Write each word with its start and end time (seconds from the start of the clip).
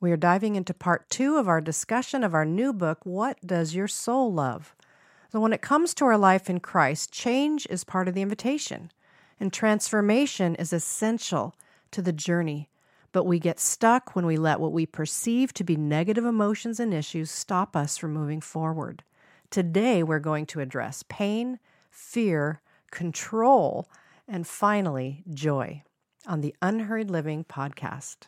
We 0.00 0.12
are 0.12 0.16
diving 0.16 0.56
into 0.56 0.74
part 0.74 1.08
two 1.08 1.36
of 1.36 1.48
our 1.48 1.60
discussion 1.60 2.24
of 2.24 2.34
our 2.34 2.44
new 2.44 2.72
book, 2.72 3.00
What 3.04 3.38
Does 3.46 3.74
Your 3.74 3.88
Soul 3.88 4.32
Love? 4.32 4.74
So, 5.32 5.40
when 5.40 5.52
it 5.52 5.62
comes 5.62 5.94
to 5.94 6.04
our 6.04 6.18
life 6.18 6.50
in 6.50 6.60
Christ, 6.60 7.12
change 7.12 7.66
is 7.70 7.84
part 7.84 8.06
of 8.06 8.14
the 8.14 8.22
invitation, 8.22 8.92
and 9.40 9.52
transformation 9.52 10.54
is 10.56 10.72
essential 10.72 11.56
to 11.90 12.02
the 12.02 12.12
journey. 12.12 12.68
But 13.12 13.24
we 13.24 13.38
get 13.38 13.60
stuck 13.60 14.14
when 14.14 14.26
we 14.26 14.36
let 14.36 14.60
what 14.60 14.72
we 14.72 14.86
perceive 14.86 15.52
to 15.54 15.64
be 15.64 15.76
negative 15.76 16.24
emotions 16.24 16.80
and 16.80 16.92
issues 16.92 17.30
stop 17.30 17.76
us 17.76 17.96
from 17.96 18.12
moving 18.12 18.40
forward. 18.40 19.04
Today, 19.50 20.02
we're 20.02 20.18
going 20.18 20.46
to 20.46 20.60
address 20.60 21.04
pain, 21.08 21.60
fear, 21.90 22.60
control, 22.90 23.88
and 24.26 24.46
finally, 24.46 25.22
joy 25.32 25.82
on 26.26 26.40
the 26.40 26.54
Unhurried 26.60 27.10
Living 27.10 27.44
podcast. 27.44 28.26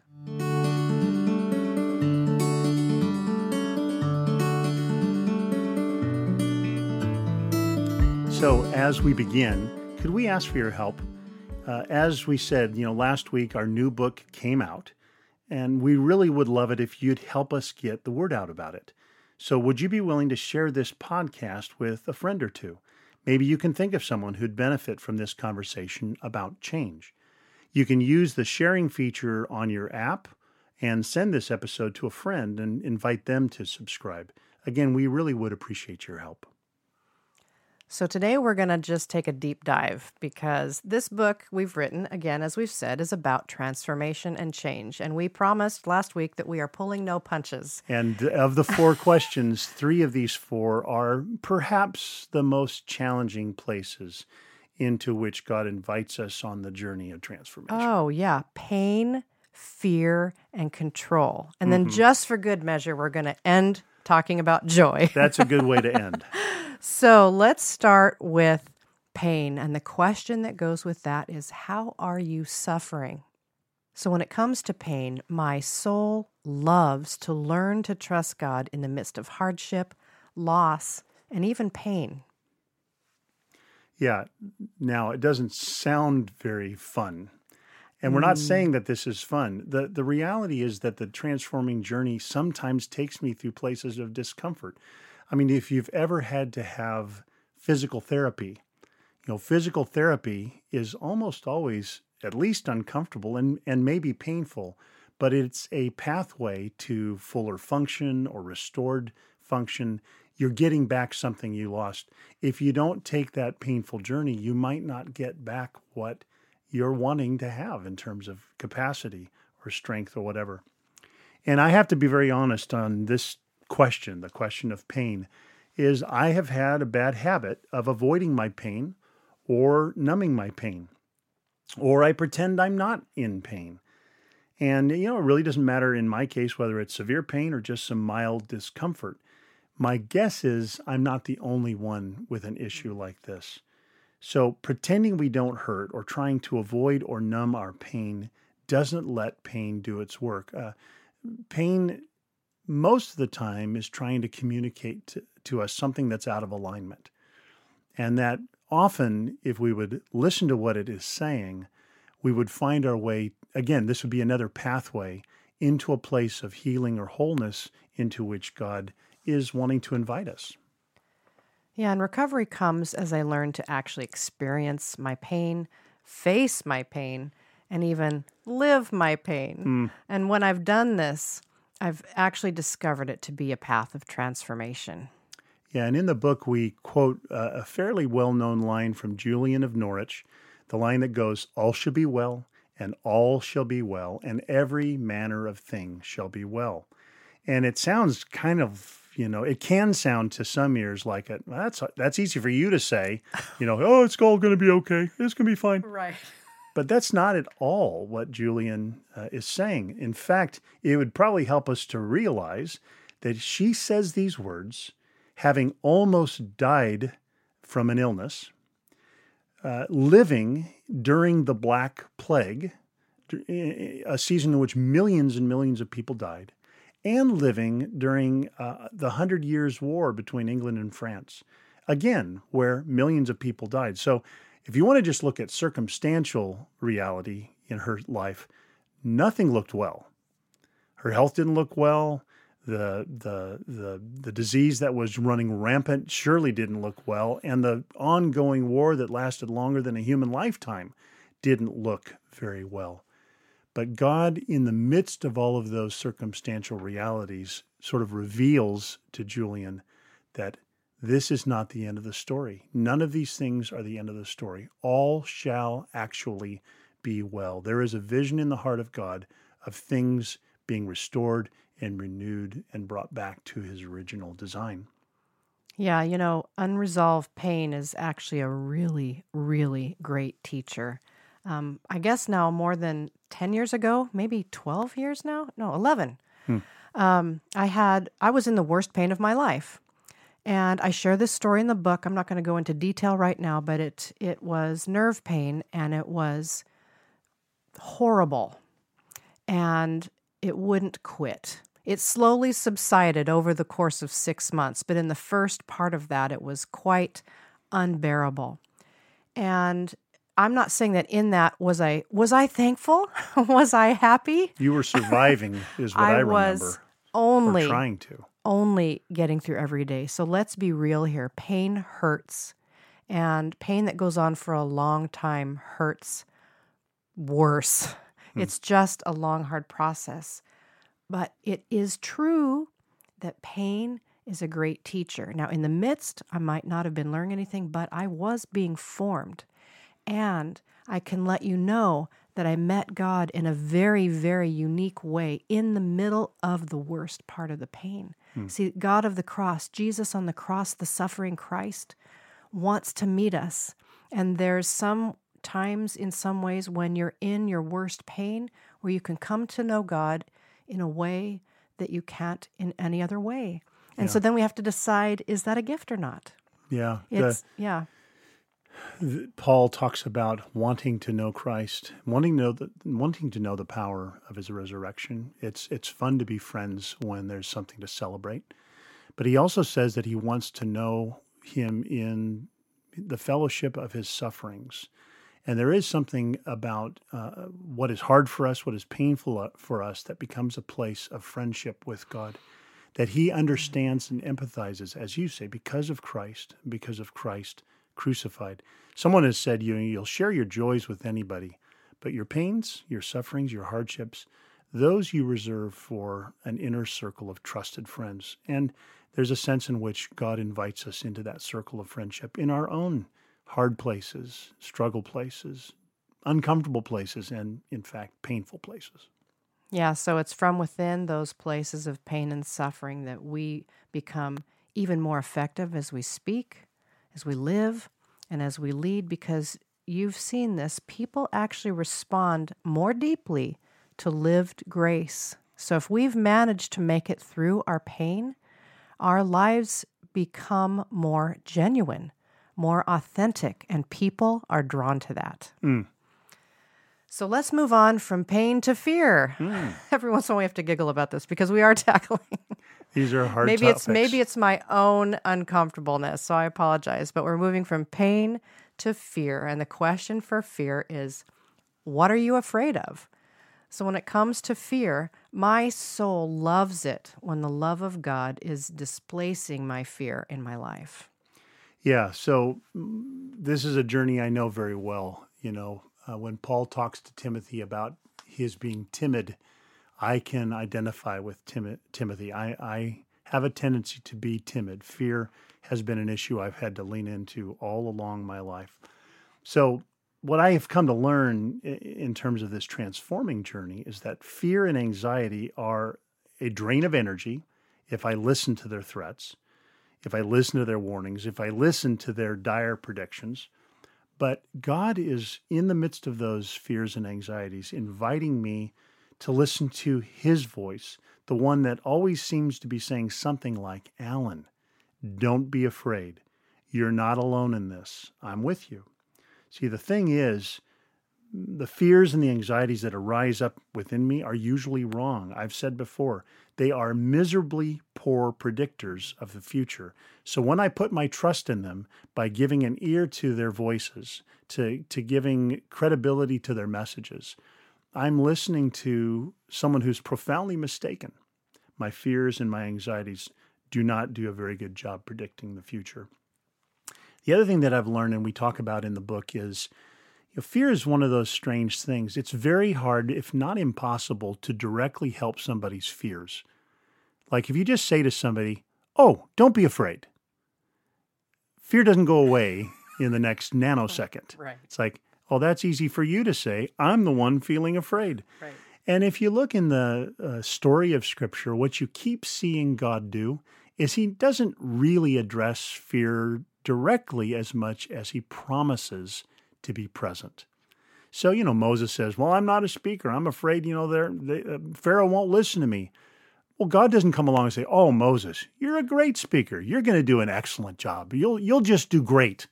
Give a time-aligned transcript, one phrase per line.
[8.36, 11.00] So, as we begin, could we ask for your help?
[11.66, 14.92] Uh, as we said, you know, last week our new book came out,
[15.48, 18.74] and we really would love it if you'd help us get the word out about
[18.74, 18.92] it.
[19.38, 22.76] So, would you be willing to share this podcast with a friend or two?
[23.24, 27.14] Maybe you can think of someone who'd benefit from this conversation about change.
[27.73, 30.28] You can use the sharing feature on your app
[30.82, 34.30] and send this episode to a friend and invite them to subscribe.
[34.66, 36.45] Again, we really would appreciate your help.
[37.88, 42.09] So, today we're going to just take a deep dive because this book we've written,
[42.10, 45.01] again, as we've said, is about transformation and change.
[45.01, 47.84] And we promised last week that we are pulling no punches.
[47.88, 54.26] And of the four questions, three of these four are perhaps the most challenging places
[54.78, 57.80] into which God invites us on the journey of transformation.
[57.80, 58.43] Oh, yeah.
[58.54, 61.50] Pain, fear, and control.
[61.60, 61.96] And then, mm-hmm.
[61.96, 65.10] just for good measure, we're going to end talking about joy.
[65.15, 66.25] That's a good way to end.
[66.81, 68.71] So let's start with
[69.15, 69.59] pain.
[69.59, 73.25] And the question that goes with that is how are you suffering?
[73.94, 78.82] So, when it comes to pain, my soul loves to learn to trust God in
[78.82, 79.94] the midst of hardship,
[80.34, 82.22] loss, and even pain.
[83.97, 84.25] Yeah.
[84.78, 87.31] Now, it doesn't sound very fun.
[88.03, 88.47] And we're not mm.
[88.47, 89.65] saying that this is fun.
[89.66, 94.77] The, the reality is that the transforming journey sometimes takes me through places of discomfort.
[95.31, 97.22] I mean, if you've ever had to have
[97.56, 98.61] physical therapy,
[99.27, 104.79] you know, physical therapy is almost always at least uncomfortable and, and maybe painful,
[105.19, 110.01] but it's a pathway to fuller function or restored function.
[110.37, 112.11] You're getting back something you lost.
[112.43, 116.25] If you don't take that painful journey, you might not get back what
[116.71, 119.31] you're wanting to have in terms of capacity
[119.65, 120.62] or strength or whatever.
[121.44, 123.37] And I have to be very honest on this
[123.69, 125.28] question, the question of pain,
[125.76, 128.94] is I have had a bad habit of avoiding my pain
[129.47, 130.88] or numbing my pain,
[131.78, 133.81] or I pretend I'm not in pain.
[134.59, 137.60] And, you know, it really doesn't matter in my case whether it's severe pain or
[137.60, 139.19] just some mild discomfort.
[139.78, 143.60] My guess is I'm not the only one with an issue like this.
[144.28, 148.28] So, pretending we don't hurt or trying to avoid or numb our pain
[148.66, 150.53] doesn't let pain do its work.
[150.53, 150.72] Uh,
[151.48, 152.03] pain
[152.66, 156.50] most of the time is trying to communicate to, to us something that's out of
[156.50, 157.09] alignment.
[157.97, 161.69] And that often, if we would listen to what it is saying,
[162.20, 165.22] we would find our way, again, this would be another pathway
[165.60, 168.93] into a place of healing or wholeness into which God
[169.25, 170.56] is wanting to invite us.
[171.76, 175.69] Yeah, and recovery comes as I learn to actually experience my pain,
[176.03, 177.32] face my pain,
[177.70, 179.62] and even live my pain.
[179.66, 179.91] Mm.
[180.09, 181.42] And when I've done this,
[181.81, 185.10] I've actually discovered it to be a path of transformation.
[185.72, 189.62] Yeah, and in the book, we quote uh, a fairly well known line from Julian
[189.62, 190.25] of Norwich
[190.69, 192.47] the line that goes, All shall be well,
[192.78, 196.87] and all shall be well, and every manner of thing shall be well.
[197.47, 201.43] And it sounds kind of, you know, it can sound to some ears like it.
[201.47, 203.22] That's that's easy for you to say,
[203.59, 205.10] you know, oh, it's all going to be okay.
[205.19, 205.82] It's going to be fine.
[205.82, 206.15] Right.
[206.75, 209.97] But that's not at all what Julian uh, is saying.
[209.99, 212.81] In fact, it would probably help us to realize
[213.22, 214.93] that she says these words
[215.37, 217.12] having almost died
[217.62, 218.50] from an illness,
[219.65, 220.72] uh, living
[221.03, 222.72] during the Black Plague,
[223.49, 226.53] a season in which millions and millions of people died,
[227.06, 231.44] and living during uh, the Hundred Years' War between England and France,
[231.87, 233.97] again, where millions of people died.
[233.97, 234.25] So
[234.64, 238.49] if you want to just look at circumstantial reality in her life,
[239.05, 240.08] nothing looked well.
[240.97, 242.23] Her health didn't look well.
[242.67, 247.85] The, the the the disease that was running rampant surely didn't look well, and the
[247.94, 250.93] ongoing war that lasted longer than a human lifetime
[251.43, 253.05] didn't look very well.
[253.76, 259.23] But God, in the midst of all of those circumstantial realities, sort of reveals to
[259.23, 259.82] Julian
[260.32, 260.56] that
[261.02, 262.70] this is not the end of the story.
[262.73, 264.70] None of these things are the end of the story.
[264.81, 266.62] All shall actually
[267.02, 267.61] be well.
[267.61, 269.26] There is a vision in the heart of God
[269.67, 274.87] of things being restored and renewed and brought back to his original design.
[275.76, 280.99] Yeah, you know, unresolved pain is actually a really, really great teacher.
[281.46, 285.48] Um, I guess now more than 10 years ago, maybe 12 years now?
[285.56, 286.19] No, 11.
[286.46, 286.58] Hmm.
[286.94, 289.81] Um, I had, I was in the worst pain of my life.
[290.44, 292.04] And I share this story in the book.
[292.04, 295.64] I'm not going to go into detail right now, but it, it was nerve pain
[295.72, 296.64] and it was
[297.78, 298.58] horrible.
[299.48, 300.08] And
[300.43, 301.62] it wouldn't quit.
[301.84, 306.08] It slowly subsided over the course of six months, but in the first part of
[306.08, 307.22] that, it was quite
[307.70, 308.58] unbearable.
[309.34, 309.94] And
[310.38, 313.09] I'm not saying that in that was I was I thankful?
[313.37, 314.53] was I happy?
[314.59, 316.33] You were surviving, is what I, I remember.
[316.33, 316.79] Was
[317.15, 320.06] only trying to only getting through every day.
[320.06, 321.31] So let's be real here.
[321.37, 322.55] Pain hurts,
[323.09, 326.25] and pain that goes on for a long time hurts
[327.17, 327.94] worse.
[328.35, 328.41] Hmm.
[328.41, 330.43] It's just a long, hard process.
[331.09, 332.69] But it is true
[333.21, 335.32] that pain is a great teacher.
[335.35, 338.77] Now, in the midst, I might not have been learning anything, but I was being
[338.77, 339.44] formed.
[340.06, 345.03] And I can let you know that I met God in a very, very unique
[345.03, 348.14] way in the middle of the worst part of the pain.
[348.35, 348.47] Hmm.
[348.47, 351.97] See, God of the cross, Jesus on the cross, the suffering Christ,
[352.53, 353.75] wants to meet us.
[354.12, 358.50] And there's some times in some ways when you're in your worst pain
[358.81, 360.25] where you can come to know God
[360.69, 361.41] in a way
[361.79, 363.62] that you can't in any other way.
[363.97, 364.12] And yeah.
[364.12, 366.32] so then we have to decide is that a gift or not?
[366.69, 366.99] Yeah.
[367.11, 367.85] It's, the, yeah.
[369.37, 373.64] Paul talks about wanting to know Christ, wanting to know the, wanting to know the
[373.64, 375.32] power of his resurrection.
[375.40, 378.55] It's it's fun to be friends when there's something to celebrate.
[379.17, 382.49] But he also says that he wants to know him in
[382.96, 384.88] the fellowship of his sufferings.
[385.46, 389.49] And there is something about uh, what is hard for us, what is painful uh,
[389.56, 392.37] for us, that becomes a place of friendship with God,
[392.94, 397.62] that He understands and empathizes, as you say, because of Christ, because of Christ
[397.96, 398.62] crucified.
[398.94, 401.58] Someone has said, you you'll share your joys with anybody,
[402.00, 404.26] but your pains, your sufferings, your hardships,
[404.72, 408.37] those you reserve for an inner circle of trusted friends.
[408.46, 408.72] And
[409.14, 412.70] there's a sense in which God invites us into that circle of friendship in our
[412.70, 413.06] own
[413.44, 415.72] hard places, struggle places,
[416.25, 419.08] uncomfortable places, and in fact, painful places.
[419.70, 424.38] Yeah, so it's from within those places of pain and suffering that we become
[424.75, 426.66] even more effective as we speak,
[427.17, 427.89] as we live,
[428.31, 430.81] and as we lead, because you've seen this.
[430.87, 433.57] People actually respond more deeply
[433.97, 435.35] to lived grace.
[435.57, 438.37] So if we've managed to make it through our pain,
[439.01, 442.13] our lives become more genuine
[442.57, 445.53] more authentic, and people are drawn to that.
[445.63, 445.87] Mm.
[447.08, 449.37] So let's move on from pain to fear.
[449.38, 449.73] Mm.
[449.93, 452.20] Every once in a while, we have to giggle about this because we are tackling.
[452.94, 453.47] These are hard.
[453.47, 453.81] maybe topics.
[453.82, 457.11] it's maybe it's my own uncomfortableness, so I apologize.
[457.11, 458.41] But we're moving from pain
[458.79, 461.25] to fear, and the question for fear is,
[461.85, 463.08] what are you afraid of?
[463.69, 468.38] So when it comes to fear, my soul loves it when the love of God
[468.41, 471.11] is displacing my fear in my life.
[471.82, 473.05] Yeah, so mm,
[473.38, 475.29] this is a journey I know very well.
[475.43, 477.94] You know, uh, when Paul talks to Timothy about
[478.25, 479.37] his being timid,
[480.00, 482.32] I can identify with Tim- Timothy.
[482.32, 484.84] I, I have a tendency to be timid.
[484.84, 485.31] Fear
[485.63, 488.77] has been an issue I've had to lean into all along my life.
[489.43, 489.82] So,
[490.22, 494.67] what I have come to learn in terms of this transforming journey is that fear
[494.67, 496.01] and anxiety are
[496.41, 497.43] a drain of energy
[497.89, 499.36] if I listen to their threats
[500.06, 503.48] if I listen to their warnings, if I listen to their dire predictions.
[504.19, 508.73] But God is in the midst of those fears and anxieties, inviting me
[509.19, 513.92] to listen to His voice, the one that always seems to be saying something like,
[513.99, 514.46] Alan,
[515.18, 516.20] don't be afraid.
[516.70, 518.12] You're not alone in this.
[518.23, 518.85] I'm with you.
[519.50, 520.61] See, the thing is,
[521.33, 525.33] the fears and the anxieties that arise up within me are usually wrong.
[525.37, 526.25] I've said before,
[526.56, 529.95] they are miserably poor predictors of the future.
[530.25, 534.23] So when I put my trust in them by giving an ear to their voices,
[534.49, 537.37] to, to giving credibility to their messages,
[537.95, 541.12] I'm listening to someone who's profoundly mistaken.
[541.78, 543.28] My fears and my anxieties
[543.71, 546.09] do not do a very good job predicting the future.
[547.25, 549.68] The other thing that I've learned, and we talk about in the book, is
[550.36, 552.18] you know, fear is one of those strange things.
[552.18, 556.44] It's very hard, if not impossible, to directly help somebody's fears.
[557.30, 558.64] Like if you just say to somebody,
[558.98, 560.06] Oh, don't be afraid,
[561.58, 562.68] fear doesn't go away
[563.00, 564.38] in the next nanosecond.
[564.38, 564.58] Right.
[564.62, 565.00] It's like,
[565.30, 566.68] Oh, that's easy for you to say.
[566.78, 568.22] I'm the one feeling afraid.
[568.40, 568.52] Right.
[568.86, 573.10] And if you look in the uh, story of Scripture, what you keep seeing God
[573.10, 573.40] do
[573.78, 579.24] is He doesn't really address fear directly as much as He promises
[579.62, 580.46] to be present.
[581.10, 583.10] So, you know, Moses says, Well, I'm not a speaker.
[583.10, 585.90] I'm afraid, you know, they, uh, Pharaoh won't listen to me.
[586.58, 589.60] Well, God doesn't come along and say, "Oh, Moses, you're a great speaker.
[589.60, 591.12] You're going to do an excellent job.
[591.12, 592.46] You'll you'll just do great."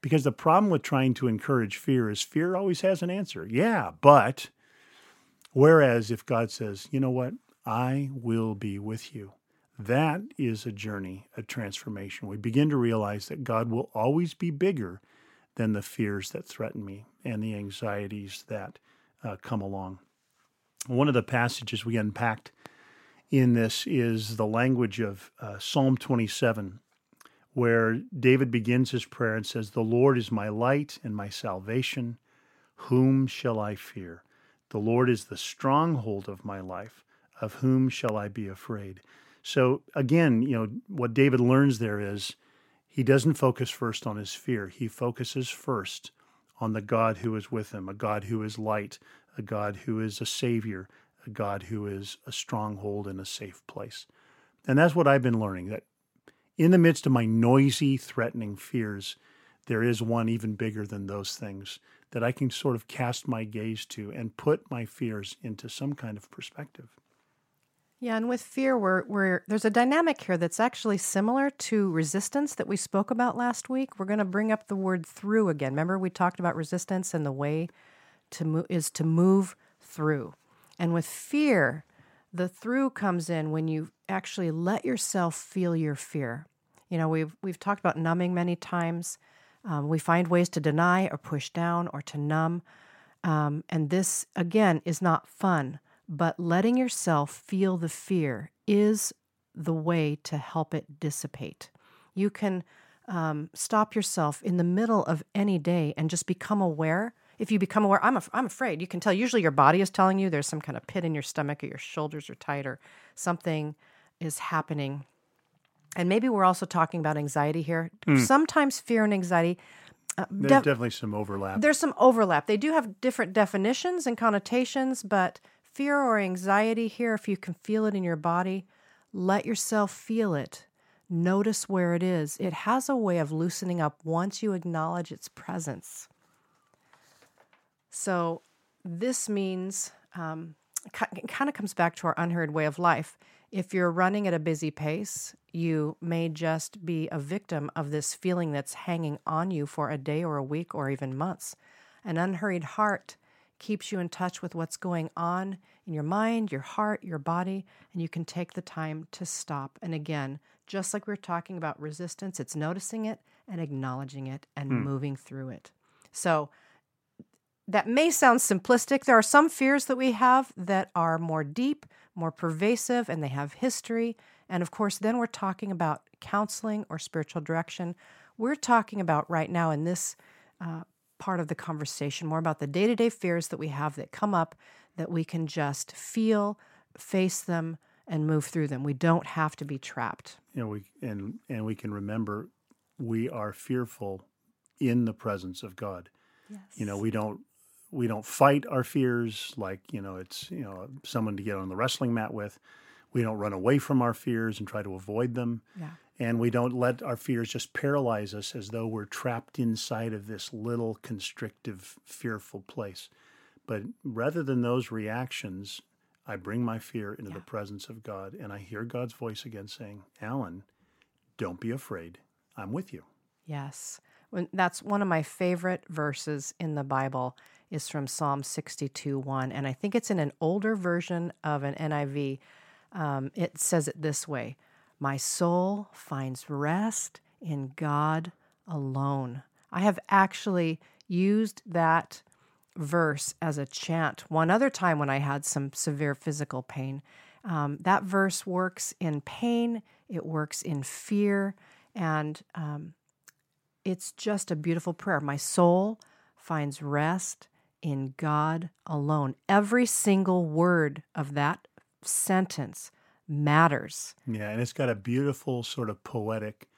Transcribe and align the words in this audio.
Because 0.00 0.22
the 0.22 0.32
problem 0.32 0.70
with 0.70 0.82
trying 0.82 1.14
to 1.14 1.26
encourage 1.26 1.78
fear 1.78 2.10
is 2.10 2.22
fear 2.22 2.54
always 2.54 2.82
has 2.82 3.02
an 3.02 3.10
answer. 3.10 3.48
Yeah, 3.50 3.92
but 4.00 4.50
whereas 5.52 6.10
if 6.12 6.24
God 6.24 6.50
says, 6.52 6.88
"You 6.92 7.00
know 7.00 7.10
what? 7.10 7.34
I 7.66 8.10
will 8.12 8.54
be 8.54 8.78
with 8.78 9.14
you." 9.14 9.32
That 9.78 10.22
is 10.38 10.64
a 10.64 10.72
journey, 10.72 11.26
a 11.36 11.42
transformation. 11.42 12.28
We 12.28 12.36
begin 12.36 12.68
to 12.68 12.76
realize 12.76 13.26
that 13.26 13.42
God 13.42 13.68
will 13.68 13.90
always 13.94 14.32
be 14.32 14.52
bigger 14.52 15.00
than 15.56 15.72
the 15.72 15.82
fears 15.82 16.30
that 16.30 16.46
threaten 16.46 16.84
me 16.84 17.04
and 17.24 17.42
the 17.42 17.54
anxieties 17.54 18.44
that 18.48 18.78
uh, 19.22 19.36
come 19.42 19.60
along. 19.60 19.98
One 20.86 21.08
of 21.08 21.14
the 21.14 21.22
passages 21.22 21.84
we 21.84 21.96
unpacked 21.96 22.52
in 23.30 23.54
this 23.54 23.86
is 23.86 24.36
the 24.36 24.46
language 24.46 25.00
of 25.00 25.30
uh, 25.40 25.58
Psalm 25.58 25.96
27, 25.96 26.80
where 27.52 28.00
David 28.18 28.50
begins 28.50 28.90
his 28.90 29.04
prayer 29.04 29.34
and 29.36 29.46
says, 29.46 29.70
The 29.70 29.80
Lord 29.80 30.18
is 30.18 30.30
my 30.30 30.48
light 30.48 30.98
and 31.02 31.16
my 31.16 31.28
salvation. 31.28 32.18
Whom 32.76 33.26
shall 33.26 33.58
I 33.58 33.76
fear? 33.76 34.22
The 34.70 34.78
Lord 34.78 35.08
is 35.08 35.24
the 35.24 35.36
stronghold 35.36 36.28
of 36.28 36.44
my 36.44 36.60
life. 36.60 37.04
Of 37.40 37.54
whom 37.54 37.88
shall 37.88 38.16
I 38.16 38.28
be 38.28 38.46
afraid? 38.46 39.00
So, 39.42 39.82
again, 39.94 40.42
you 40.42 40.56
know, 40.56 40.68
what 40.88 41.14
David 41.14 41.40
learns 41.40 41.78
there 41.78 42.00
is 42.00 42.36
he 42.94 43.02
doesn't 43.02 43.34
focus 43.34 43.70
first 43.70 44.06
on 44.06 44.18
his 44.18 44.34
fear. 44.34 44.68
He 44.68 44.86
focuses 44.86 45.48
first 45.48 46.12
on 46.60 46.74
the 46.74 46.80
God 46.80 47.16
who 47.16 47.34
is 47.34 47.50
with 47.50 47.74
him, 47.74 47.88
a 47.88 47.92
God 47.92 48.22
who 48.22 48.40
is 48.44 48.56
light, 48.56 49.00
a 49.36 49.42
God 49.42 49.74
who 49.84 49.98
is 49.98 50.20
a 50.20 50.26
savior, 50.26 50.88
a 51.26 51.30
God 51.30 51.64
who 51.64 51.88
is 51.88 52.18
a 52.24 52.30
stronghold 52.30 53.08
and 53.08 53.20
a 53.20 53.24
safe 53.24 53.66
place. 53.66 54.06
And 54.68 54.78
that's 54.78 54.94
what 54.94 55.08
I've 55.08 55.22
been 55.22 55.40
learning 55.40 55.70
that 55.70 55.82
in 56.56 56.70
the 56.70 56.78
midst 56.78 57.04
of 57.04 57.10
my 57.10 57.24
noisy, 57.24 57.96
threatening 57.96 58.54
fears, 58.54 59.16
there 59.66 59.82
is 59.82 60.00
one 60.00 60.28
even 60.28 60.54
bigger 60.54 60.86
than 60.86 61.08
those 61.08 61.34
things 61.34 61.80
that 62.12 62.22
I 62.22 62.30
can 62.30 62.48
sort 62.48 62.76
of 62.76 62.86
cast 62.86 63.26
my 63.26 63.42
gaze 63.42 63.84
to 63.86 64.12
and 64.12 64.36
put 64.36 64.70
my 64.70 64.84
fears 64.84 65.36
into 65.42 65.68
some 65.68 65.94
kind 65.94 66.16
of 66.16 66.30
perspective. 66.30 66.90
Yeah, 68.00 68.16
and 68.16 68.28
with 68.28 68.42
fear, 68.42 68.76
we're, 68.76 69.04
we're, 69.06 69.44
there's 69.48 69.64
a 69.64 69.70
dynamic 69.70 70.22
here 70.22 70.36
that's 70.36 70.60
actually 70.60 70.98
similar 70.98 71.48
to 71.50 71.90
resistance 71.90 72.54
that 72.56 72.66
we 72.66 72.76
spoke 72.76 73.10
about 73.10 73.36
last 73.36 73.70
week. 73.70 73.98
We're 73.98 74.04
going 74.04 74.18
to 74.18 74.24
bring 74.26 74.52
up 74.52 74.68
the 74.68 74.76
word 74.76 75.06
through 75.06 75.48
again. 75.48 75.72
Remember, 75.72 75.98
we 75.98 76.10
talked 76.10 76.38
about 76.38 76.56
resistance 76.56 77.14
and 77.14 77.24
the 77.24 77.32
way 77.32 77.68
to 78.30 78.44
move 78.44 78.66
is 78.68 78.90
to 78.90 79.04
move 79.04 79.56
through. 79.80 80.34
And 80.78 80.92
with 80.92 81.06
fear, 81.06 81.84
the 82.32 82.48
through 82.48 82.90
comes 82.90 83.30
in 83.30 83.52
when 83.52 83.68
you 83.68 83.90
actually 84.08 84.50
let 84.50 84.84
yourself 84.84 85.34
feel 85.34 85.74
your 85.76 85.94
fear. 85.94 86.46
You 86.90 86.98
know, 86.98 87.08
we've 87.08 87.34
we've 87.42 87.58
talked 87.58 87.80
about 87.80 87.96
numbing 87.96 88.34
many 88.34 88.56
times. 88.56 89.18
Um, 89.64 89.88
we 89.88 89.98
find 89.98 90.28
ways 90.28 90.48
to 90.50 90.60
deny 90.60 91.06
or 91.06 91.16
push 91.16 91.48
down 91.50 91.88
or 91.92 92.02
to 92.02 92.18
numb, 92.18 92.62
um, 93.22 93.64
and 93.70 93.88
this 93.88 94.26
again 94.36 94.82
is 94.84 95.00
not 95.00 95.28
fun. 95.28 95.78
But 96.08 96.38
letting 96.38 96.76
yourself 96.76 97.30
feel 97.30 97.76
the 97.76 97.88
fear 97.88 98.50
is 98.66 99.12
the 99.54 99.72
way 99.72 100.18
to 100.24 100.36
help 100.36 100.74
it 100.74 101.00
dissipate. 101.00 101.70
You 102.14 102.30
can 102.30 102.64
um, 103.08 103.50
stop 103.54 103.94
yourself 103.94 104.42
in 104.42 104.56
the 104.56 104.64
middle 104.64 105.04
of 105.04 105.22
any 105.34 105.58
day 105.58 105.94
and 105.96 106.10
just 106.10 106.26
become 106.26 106.60
aware 106.60 107.14
if 107.38 107.50
you 107.50 107.58
become 107.58 107.84
aware, 107.84 108.04
I'm, 108.04 108.16
af- 108.16 108.30
I'm 108.32 108.46
afraid, 108.46 108.80
you 108.80 108.86
can 108.86 109.00
tell 109.00 109.12
usually 109.12 109.42
your 109.42 109.50
body 109.50 109.80
is 109.80 109.90
telling 109.90 110.18
you 110.18 110.30
there's 110.30 110.46
some 110.46 110.60
kind 110.60 110.76
of 110.76 110.86
pit 110.86 111.04
in 111.04 111.14
your 111.14 111.22
stomach 111.22 111.62
or 111.64 111.66
your 111.66 111.78
shoulders 111.78 112.30
are 112.30 112.34
tight 112.36 112.66
or 112.66 112.78
something 113.14 113.74
is 114.20 114.38
happening. 114.38 115.04
And 115.96 116.08
maybe 116.08 116.28
we're 116.28 116.44
also 116.44 116.66
talking 116.66 117.00
about 117.00 117.16
anxiety 117.16 117.62
here. 117.62 117.90
Mm. 118.06 118.20
Sometimes 118.20 118.80
fear 118.80 119.04
and 119.04 119.12
anxiety. 119.12 119.58
Uh, 120.16 120.26
there's 120.30 120.50
def- 120.50 120.64
definitely 120.64 120.90
some 120.90 121.14
overlap. 121.14 121.60
There's 121.60 121.78
some 121.78 121.94
overlap. 121.98 122.46
They 122.46 122.56
do 122.56 122.72
have 122.72 123.00
different 123.00 123.32
definitions 123.32 124.06
and 124.06 124.16
connotations, 124.16 125.02
but 125.02 125.40
fear 125.74 126.00
or 126.00 126.18
anxiety 126.18 126.88
here, 126.88 127.14
if 127.14 127.28
you 127.28 127.36
can 127.36 127.54
feel 127.62 127.84
it 127.86 127.94
in 127.94 128.04
your 128.04 128.16
body, 128.16 128.64
let 129.12 129.44
yourself 129.44 129.90
feel 129.90 130.34
it. 130.34 130.66
Notice 131.10 131.68
where 131.68 131.94
it 131.94 132.02
is. 132.02 132.36
It 132.40 132.52
has 132.52 132.88
a 132.88 132.96
way 132.96 133.18
of 133.18 133.32
loosening 133.32 133.80
up 133.80 134.00
once 134.04 134.42
you 134.42 134.52
acknowledge 134.52 135.12
its 135.12 135.28
presence. 135.28 136.08
So 137.90 138.42
this 138.84 139.28
means 139.28 139.92
um, 140.16 140.54
it 140.84 141.28
kind 141.28 141.48
of 141.48 141.54
comes 141.54 141.74
back 141.74 141.96
to 141.96 142.06
our 142.06 142.14
unheard 142.16 142.52
way 142.52 142.64
of 142.64 142.78
life. 142.78 143.18
If 143.50 143.72
you're 143.72 143.90
running 143.90 144.26
at 144.26 144.34
a 144.34 144.40
busy 144.40 144.70
pace, 144.70 145.34
you 145.52 145.96
may 146.00 146.28
just 146.28 146.84
be 146.84 147.08
a 147.12 147.18
victim 147.18 147.70
of 147.76 147.90
this 147.90 148.14
feeling 148.14 148.50
that's 148.50 148.74
hanging 148.74 149.18
on 149.26 149.50
you 149.50 149.66
for 149.66 149.90
a 149.90 149.98
day 149.98 150.24
or 150.24 150.36
a 150.36 150.42
week 150.42 150.74
or 150.74 150.90
even 150.90 151.16
months. 151.16 151.54
An 152.04 152.16
unhurried 152.16 152.64
heart 152.64 153.16
keeps 153.58 153.92
you 153.92 153.98
in 153.98 154.08
touch 154.08 154.42
with 154.42 154.54
what's 154.54 154.76
going 154.76 155.10
on 155.16 155.58
in 155.86 155.92
your 155.92 156.02
mind, 156.02 156.50
your 156.50 156.60
heart, 156.60 157.04
your 157.04 157.18
body, 157.18 157.64
and 157.92 158.02
you 158.02 158.08
can 158.08 158.24
take 158.24 158.54
the 158.54 158.62
time 158.62 159.06
to 159.12 159.26
stop. 159.26 159.78
And 159.82 159.94
again, 159.94 160.38
just 160.66 160.94
like 160.94 161.06
we 161.06 161.12
are 161.12 161.16
talking 161.16 161.56
about 161.56 161.80
resistance, 161.80 162.40
it's 162.40 162.56
noticing 162.56 163.04
it 163.04 163.20
and 163.48 163.60
acknowledging 163.60 164.26
it 164.26 164.46
and 164.56 164.70
hmm. 164.70 164.82
moving 164.82 165.16
through 165.16 165.50
it. 165.50 165.70
So, 166.12 166.48
that 167.66 167.88
may 167.88 168.10
sound 168.10 168.40
simplistic. 168.40 169.04
There 169.04 169.16
are 169.16 169.22
some 169.22 169.48
fears 169.48 169.86
that 169.86 169.96
we 169.96 170.12
have 170.12 170.52
that 170.54 170.90
are 170.94 171.18
more 171.18 171.42
deep, 171.42 171.86
more 172.14 172.30
pervasive, 172.30 173.08
and 173.08 173.22
they 173.22 173.28
have 173.28 173.54
history. 173.54 174.18
And 174.50 174.62
of 174.62 174.70
course, 174.70 174.98
then 174.98 175.16
we're 175.16 175.26
talking 175.26 175.72
about 175.72 176.02
counseling 176.20 176.84
or 176.90 176.98
spiritual 176.98 177.40
direction. 177.40 177.94
We're 178.36 178.54
talking 178.54 179.00
about 179.00 179.30
right 179.30 179.50
now 179.50 179.70
in 179.70 179.84
this 179.84 180.16
uh, 180.60 180.82
part 181.24 181.40
of 181.40 181.48
the 181.48 181.54
conversation 181.54 182.28
more 182.28 182.38
about 182.38 182.58
the 182.58 182.66
day 182.66 182.86
to 182.86 182.94
day 182.94 183.08
fears 183.08 183.48
that 183.48 183.56
we 183.56 183.68
have 183.68 183.96
that 183.96 184.12
come 184.12 184.34
up 184.34 184.54
that 184.98 185.10
we 185.10 185.24
can 185.24 185.46
just 185.46 185.90
feel, 185.92 186.58
face 186.98 187.40
them, 187.40 187.78
and 188.06 188.26
move 188.26 188.44
through 188.44 188.68
them. 188.68 188.84
We 188.84 188.92
don't 188.92 189.26
have 189.28 189.56
to 189.56 189.64
be 189.64 189.78
trapped. 189.78 190.36
You 190.54 190.60
know, 190.60 190.68
we 190.68 190.82
and 191.00 191.38
and 191.48 191.64
we 191.64 191.74
can 191.74 191.94
remember 191.94 192.50
we 192.98 193.30
are 193.30 193.54
fearful 193.54 194.26
in 194.78 195.06
the 195.06 195.14
presence 195.14 195.62
of 195.62 195.76
God. 195.76 196.10
Yes. 196.50 196.60
You 196.74 196.84
know, 196.84 196.98
we 196.98 197.10
don't 197.10 197.40
we 197.90 198.06
don't 198.06 198.26
fight 198.26 198.66
our 198.70 198.84
fears 198.84 199.54
like 199.56 199.80
you 199.92 200.02
know 200.02 200.16
it's 200.16 200.50
you 200.50 200.60
know 200.60 200.88
someone 201.04 201.38
to 201.38 201.42
get 201.42 201.56
on 201.56 201.70
the 201.70 201.76
wrestling 201.76 202.12
mat 202.12 202.34
with 202.34 202.58
we 203.14 203.22
don't 203.22 203.38
run 203.38 203.52
away 203.52 203.78
from 203.78 204.02
our 204.02 204.12
fears 204.12 204.58
and 204.58 204.68
try 204.68 204.82
to 204.82 204.94
avoid 204.94 205.34
them 205.34 205.62
yeah. 205.78 205.90
and 206.18 206.38
we 206.38 206.50
don't 206.50 206.74
let 206.74 207.02
our 207.02 207.16
fears 207.16 207.48
just 207.48 207.72
paralyze 207.72 208.34
us 208.34 208.54
as 208.54 208.68
though 208.68 208.86
we're 208.86 209.06
trapped 209.06 209.58
inside 209.58 210.12
of 210.12 210.26
this 210.26 210.52
little 210.52 210.96
constrictive 210.96 211.96
fearful 212.04 212.62
place 212.66 213.08
but 213.66 213.82
rather 214.02 214.42
than 214.42 214.60
those 214.60 214.90
reactions 214.90 215.80
i 216.26 216.36
bring 216.36 216.62
my 216.62 216.78
fear 216.78 217.14
into 217.14 217.30
yeah. 217.30 217.36
the 217.36 217.42
presence 217.42 217.88
of 217.88 218.02
god 218.02 218.34
and 218.34 218.52
i 218.52 218.58
hear 218.58 218.84
god's 218.84 219.14
voice 219.14 219.46
again 219.46 219.68
saying 219.68 220.02
alan 220.20 220.62
don't 221.38 221.60
be 221.60 221.70
afraid 221.70 222.18
i'm 222.56 222.72
with 222.72 222.92
you 222.92 223.02
yes 223.46 224.00
that's 224.52 224.82
one 224.82 225.00
of 225.00 225.06
my 225.06 225.22
favorite 225.22 225.84
verses 225.88 226.52
in 226.58 226.74
the 226.74 226.82
bible 226.82 227.36
is 227.70 227.88
from 227.88 228.06
Psalm 228.06 228.42
62 228.42 229.18
1. 229.18 229.52
And 229.52 229.66
I 229.66 229.72
think 229.72 229.94
it's 229.94 230.10
in 230.10 230.20
an 230.20 230.32
older 230.40 230.76
version 230.76 231.32
of 231.42 231.62
an 231.64 231.74
NIV. 231.74 232.38
Um, 232.94 233.32
it 233.34 233.58
says 233.58 233.88
it 233.88 234.00
this 234.00 234.26
way 234.26 234.56
My 234.98 235.16
soul 235.16 235.88
finds 235.92 236.48
rest 236.48 237.20
in 237.40 237.72
God 237.76 238.32
alone. 238.66 239.42
I 239.70 239.80
have 239.80 239.98
actually 240.08 240.80
used 241.08 241.62
that 241.66 242.22
verse 242.76 243.34
as 243.42 243.58
a 243.58 243.66
chant 243.66 244.24
one 244.28 244.50
other 244.50 244.70
time 244.70 244.98
when 244.98 245.10
I 245.10 245.18
had 245.18 245.44
some 245.44 245.72
severe 245.72 246.14
physical 246.14 246.62
pain. 246.62 247.02
Um, 247.44 247.78
that 247.80 248.04
verse 248.04 248.46
works 248.46 248.94
in 249.00 249.20
pain, 249.20 249.82
it 250.08 250.24
works 250.24 250.62
in 250.62 250.82
fear, 250.82 251.54
and 251.94 252.40
um, 252.54 252.94
it's 253.84 254.12
just 254.12 254.50
a 254.50 254.56
beautiful 254.56 254.94
prayer. 254.94 255.20
My 255.20 255.36
soul 255.36 256.00
finds 256.36 256.82
rest 256.82 257.48
in 257.82 258.14
God 258.16 258.70
alone. 258.86 259.34
Every 259.48 259.84
single 259.84 260.46
word 260.46 261.02
of 261.14 261.34
that 261.34 261.68
sentence 262.06 262.90
matters. 263.28 264.14
Yeah, 264.26 264.50
and 264.50 264.60
it's 264.60 264.72
got 264.72 264.88
a 264.88 264.94
beautiful 264.94 265.62
sort 265.62 265.90
of 265.90 266.02
poetic 266.04 266.68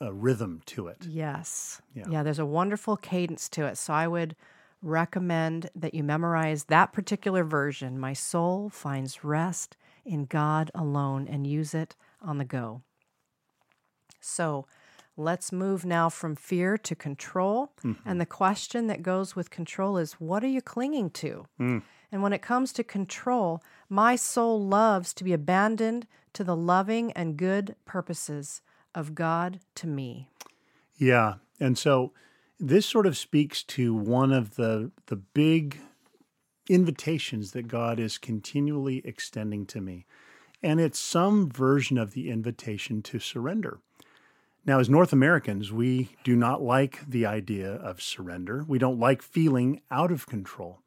uh, 0.00 0.12
rhythm 0.12 0.62
to 0.66 0.88
it. 0.88 1.06
Yes. 1.08 1.80
Yeah. 1.94 2.04
yeah, 2.08 2.22
there's 2.22 2.38
a 2.38 2.46
wonderful 2.46 2.96
cadence 2.96 3.48
to 3.50 3.66
it. 3.66 3.78
So 3.78 3.92
I 3.92 4.08
would 4.08 4.34
recommend 4.82 5.70
that 5.76 5.94
you 5.94 6.02
memorize 6.02 6.64
that 6.64 6.92
particular 6.92 7.44
version. 7.44 7.98
My 7.98 8.12
soul 8.12 8.68
finds 8.68 9.22
rest 9.22 9.76
in 10.04 10.24
God 10.24 10.70
alone 10.74 11.28
and 11.28 11.46
use 11.46 11.74
it 11.74 11.94
on 12.20 12.38
the 12.38 12.44
go. 12.44 12.82
So 14.20 14.66
let's 15.16 15.52
move 15.52 15.84
now 15.84 16.08
from 16.08 16.34
fear 16.34 16.76
to 16.78 16.94
control. 16.94 17.72
Mm-hmm. 17.84 18.08
And 18.08 18.20
the 18.20 18.26
question 18.26 18.88
that 18.88 19.02
goes 19.02 19.36
with 19.36 19.50
control 19.50 19.98
is 19.98 20.14
what 20.14 20.42
are 20.42 20.48
you 20.48 20.62
clinging 20.62 21.10
to? 21.10 21.46
Mm. 21.60 21.82
And 22.12 22.22
when 22.22 22.34
it 22.34 22.42
comes 22.42 22.72
to 22.74 22.84
control, 22.84 23.62
my 23.88 24.14
soul 24.16 24.62
loves 24.62 25.14
to 25.14 25.24
be 25.24 25.32
abandoned 25.32 26.06
to 26.34 26.44
the 26.44 26.54
loving 26.54 27.10
and 27.12 27.38
good 27.38 27.74
purposes 27.86 28.60
of 28.94 29.14
God 29.14 29.60
to 29.76 29.86
me. 29.86 30.28
Yeah. 30.98 31.34
And 31.58 31.78
so 31.78 32.12
this 32.60 32.86
sort 32.86 33.06
of 33.06 33.16
speaks 33.16 33.62
to 33.64 33.94
one 33.94 34.32
of 34.32 34.56
the 34.56 34.92
the 35.06 35.16
big 35.16 35.80
invitations 36.68 37.52
that 37.52 37.66
God 37.66 37.98
is 37.98 38.18
continually 38.18 39.02
extending 39.04 39.66
to 39.66 39.80
me. 39.80 40.06
And 40.62 40.80
it's 40.80 40.98
some 40.98 41.50
version 41.50 41.98
of 41.98 42.12
the 42.12 42.30
invitation 42.30 43.02
to 43.02 43.18
surrender. 43.18 43.80
Now, 44.64 44.78
as 44.78 44.88
North 44.88 45.12
Americans, 45.12 45.72
we 45.72 46.14
do 46.22 46.36
not 46.36 46.62
like 46.62 47.00
the 47.08 47.26
idea 47.26 47.72
of 47.72 48.00
surrender. 48.00 48.64
We 48.68 48.78
don't 48.78 49.00
like 49.00 49.22
feeling 49.22 49.80
out 49.90 50.12
of 50.12 50.26
control. 50.26 50.78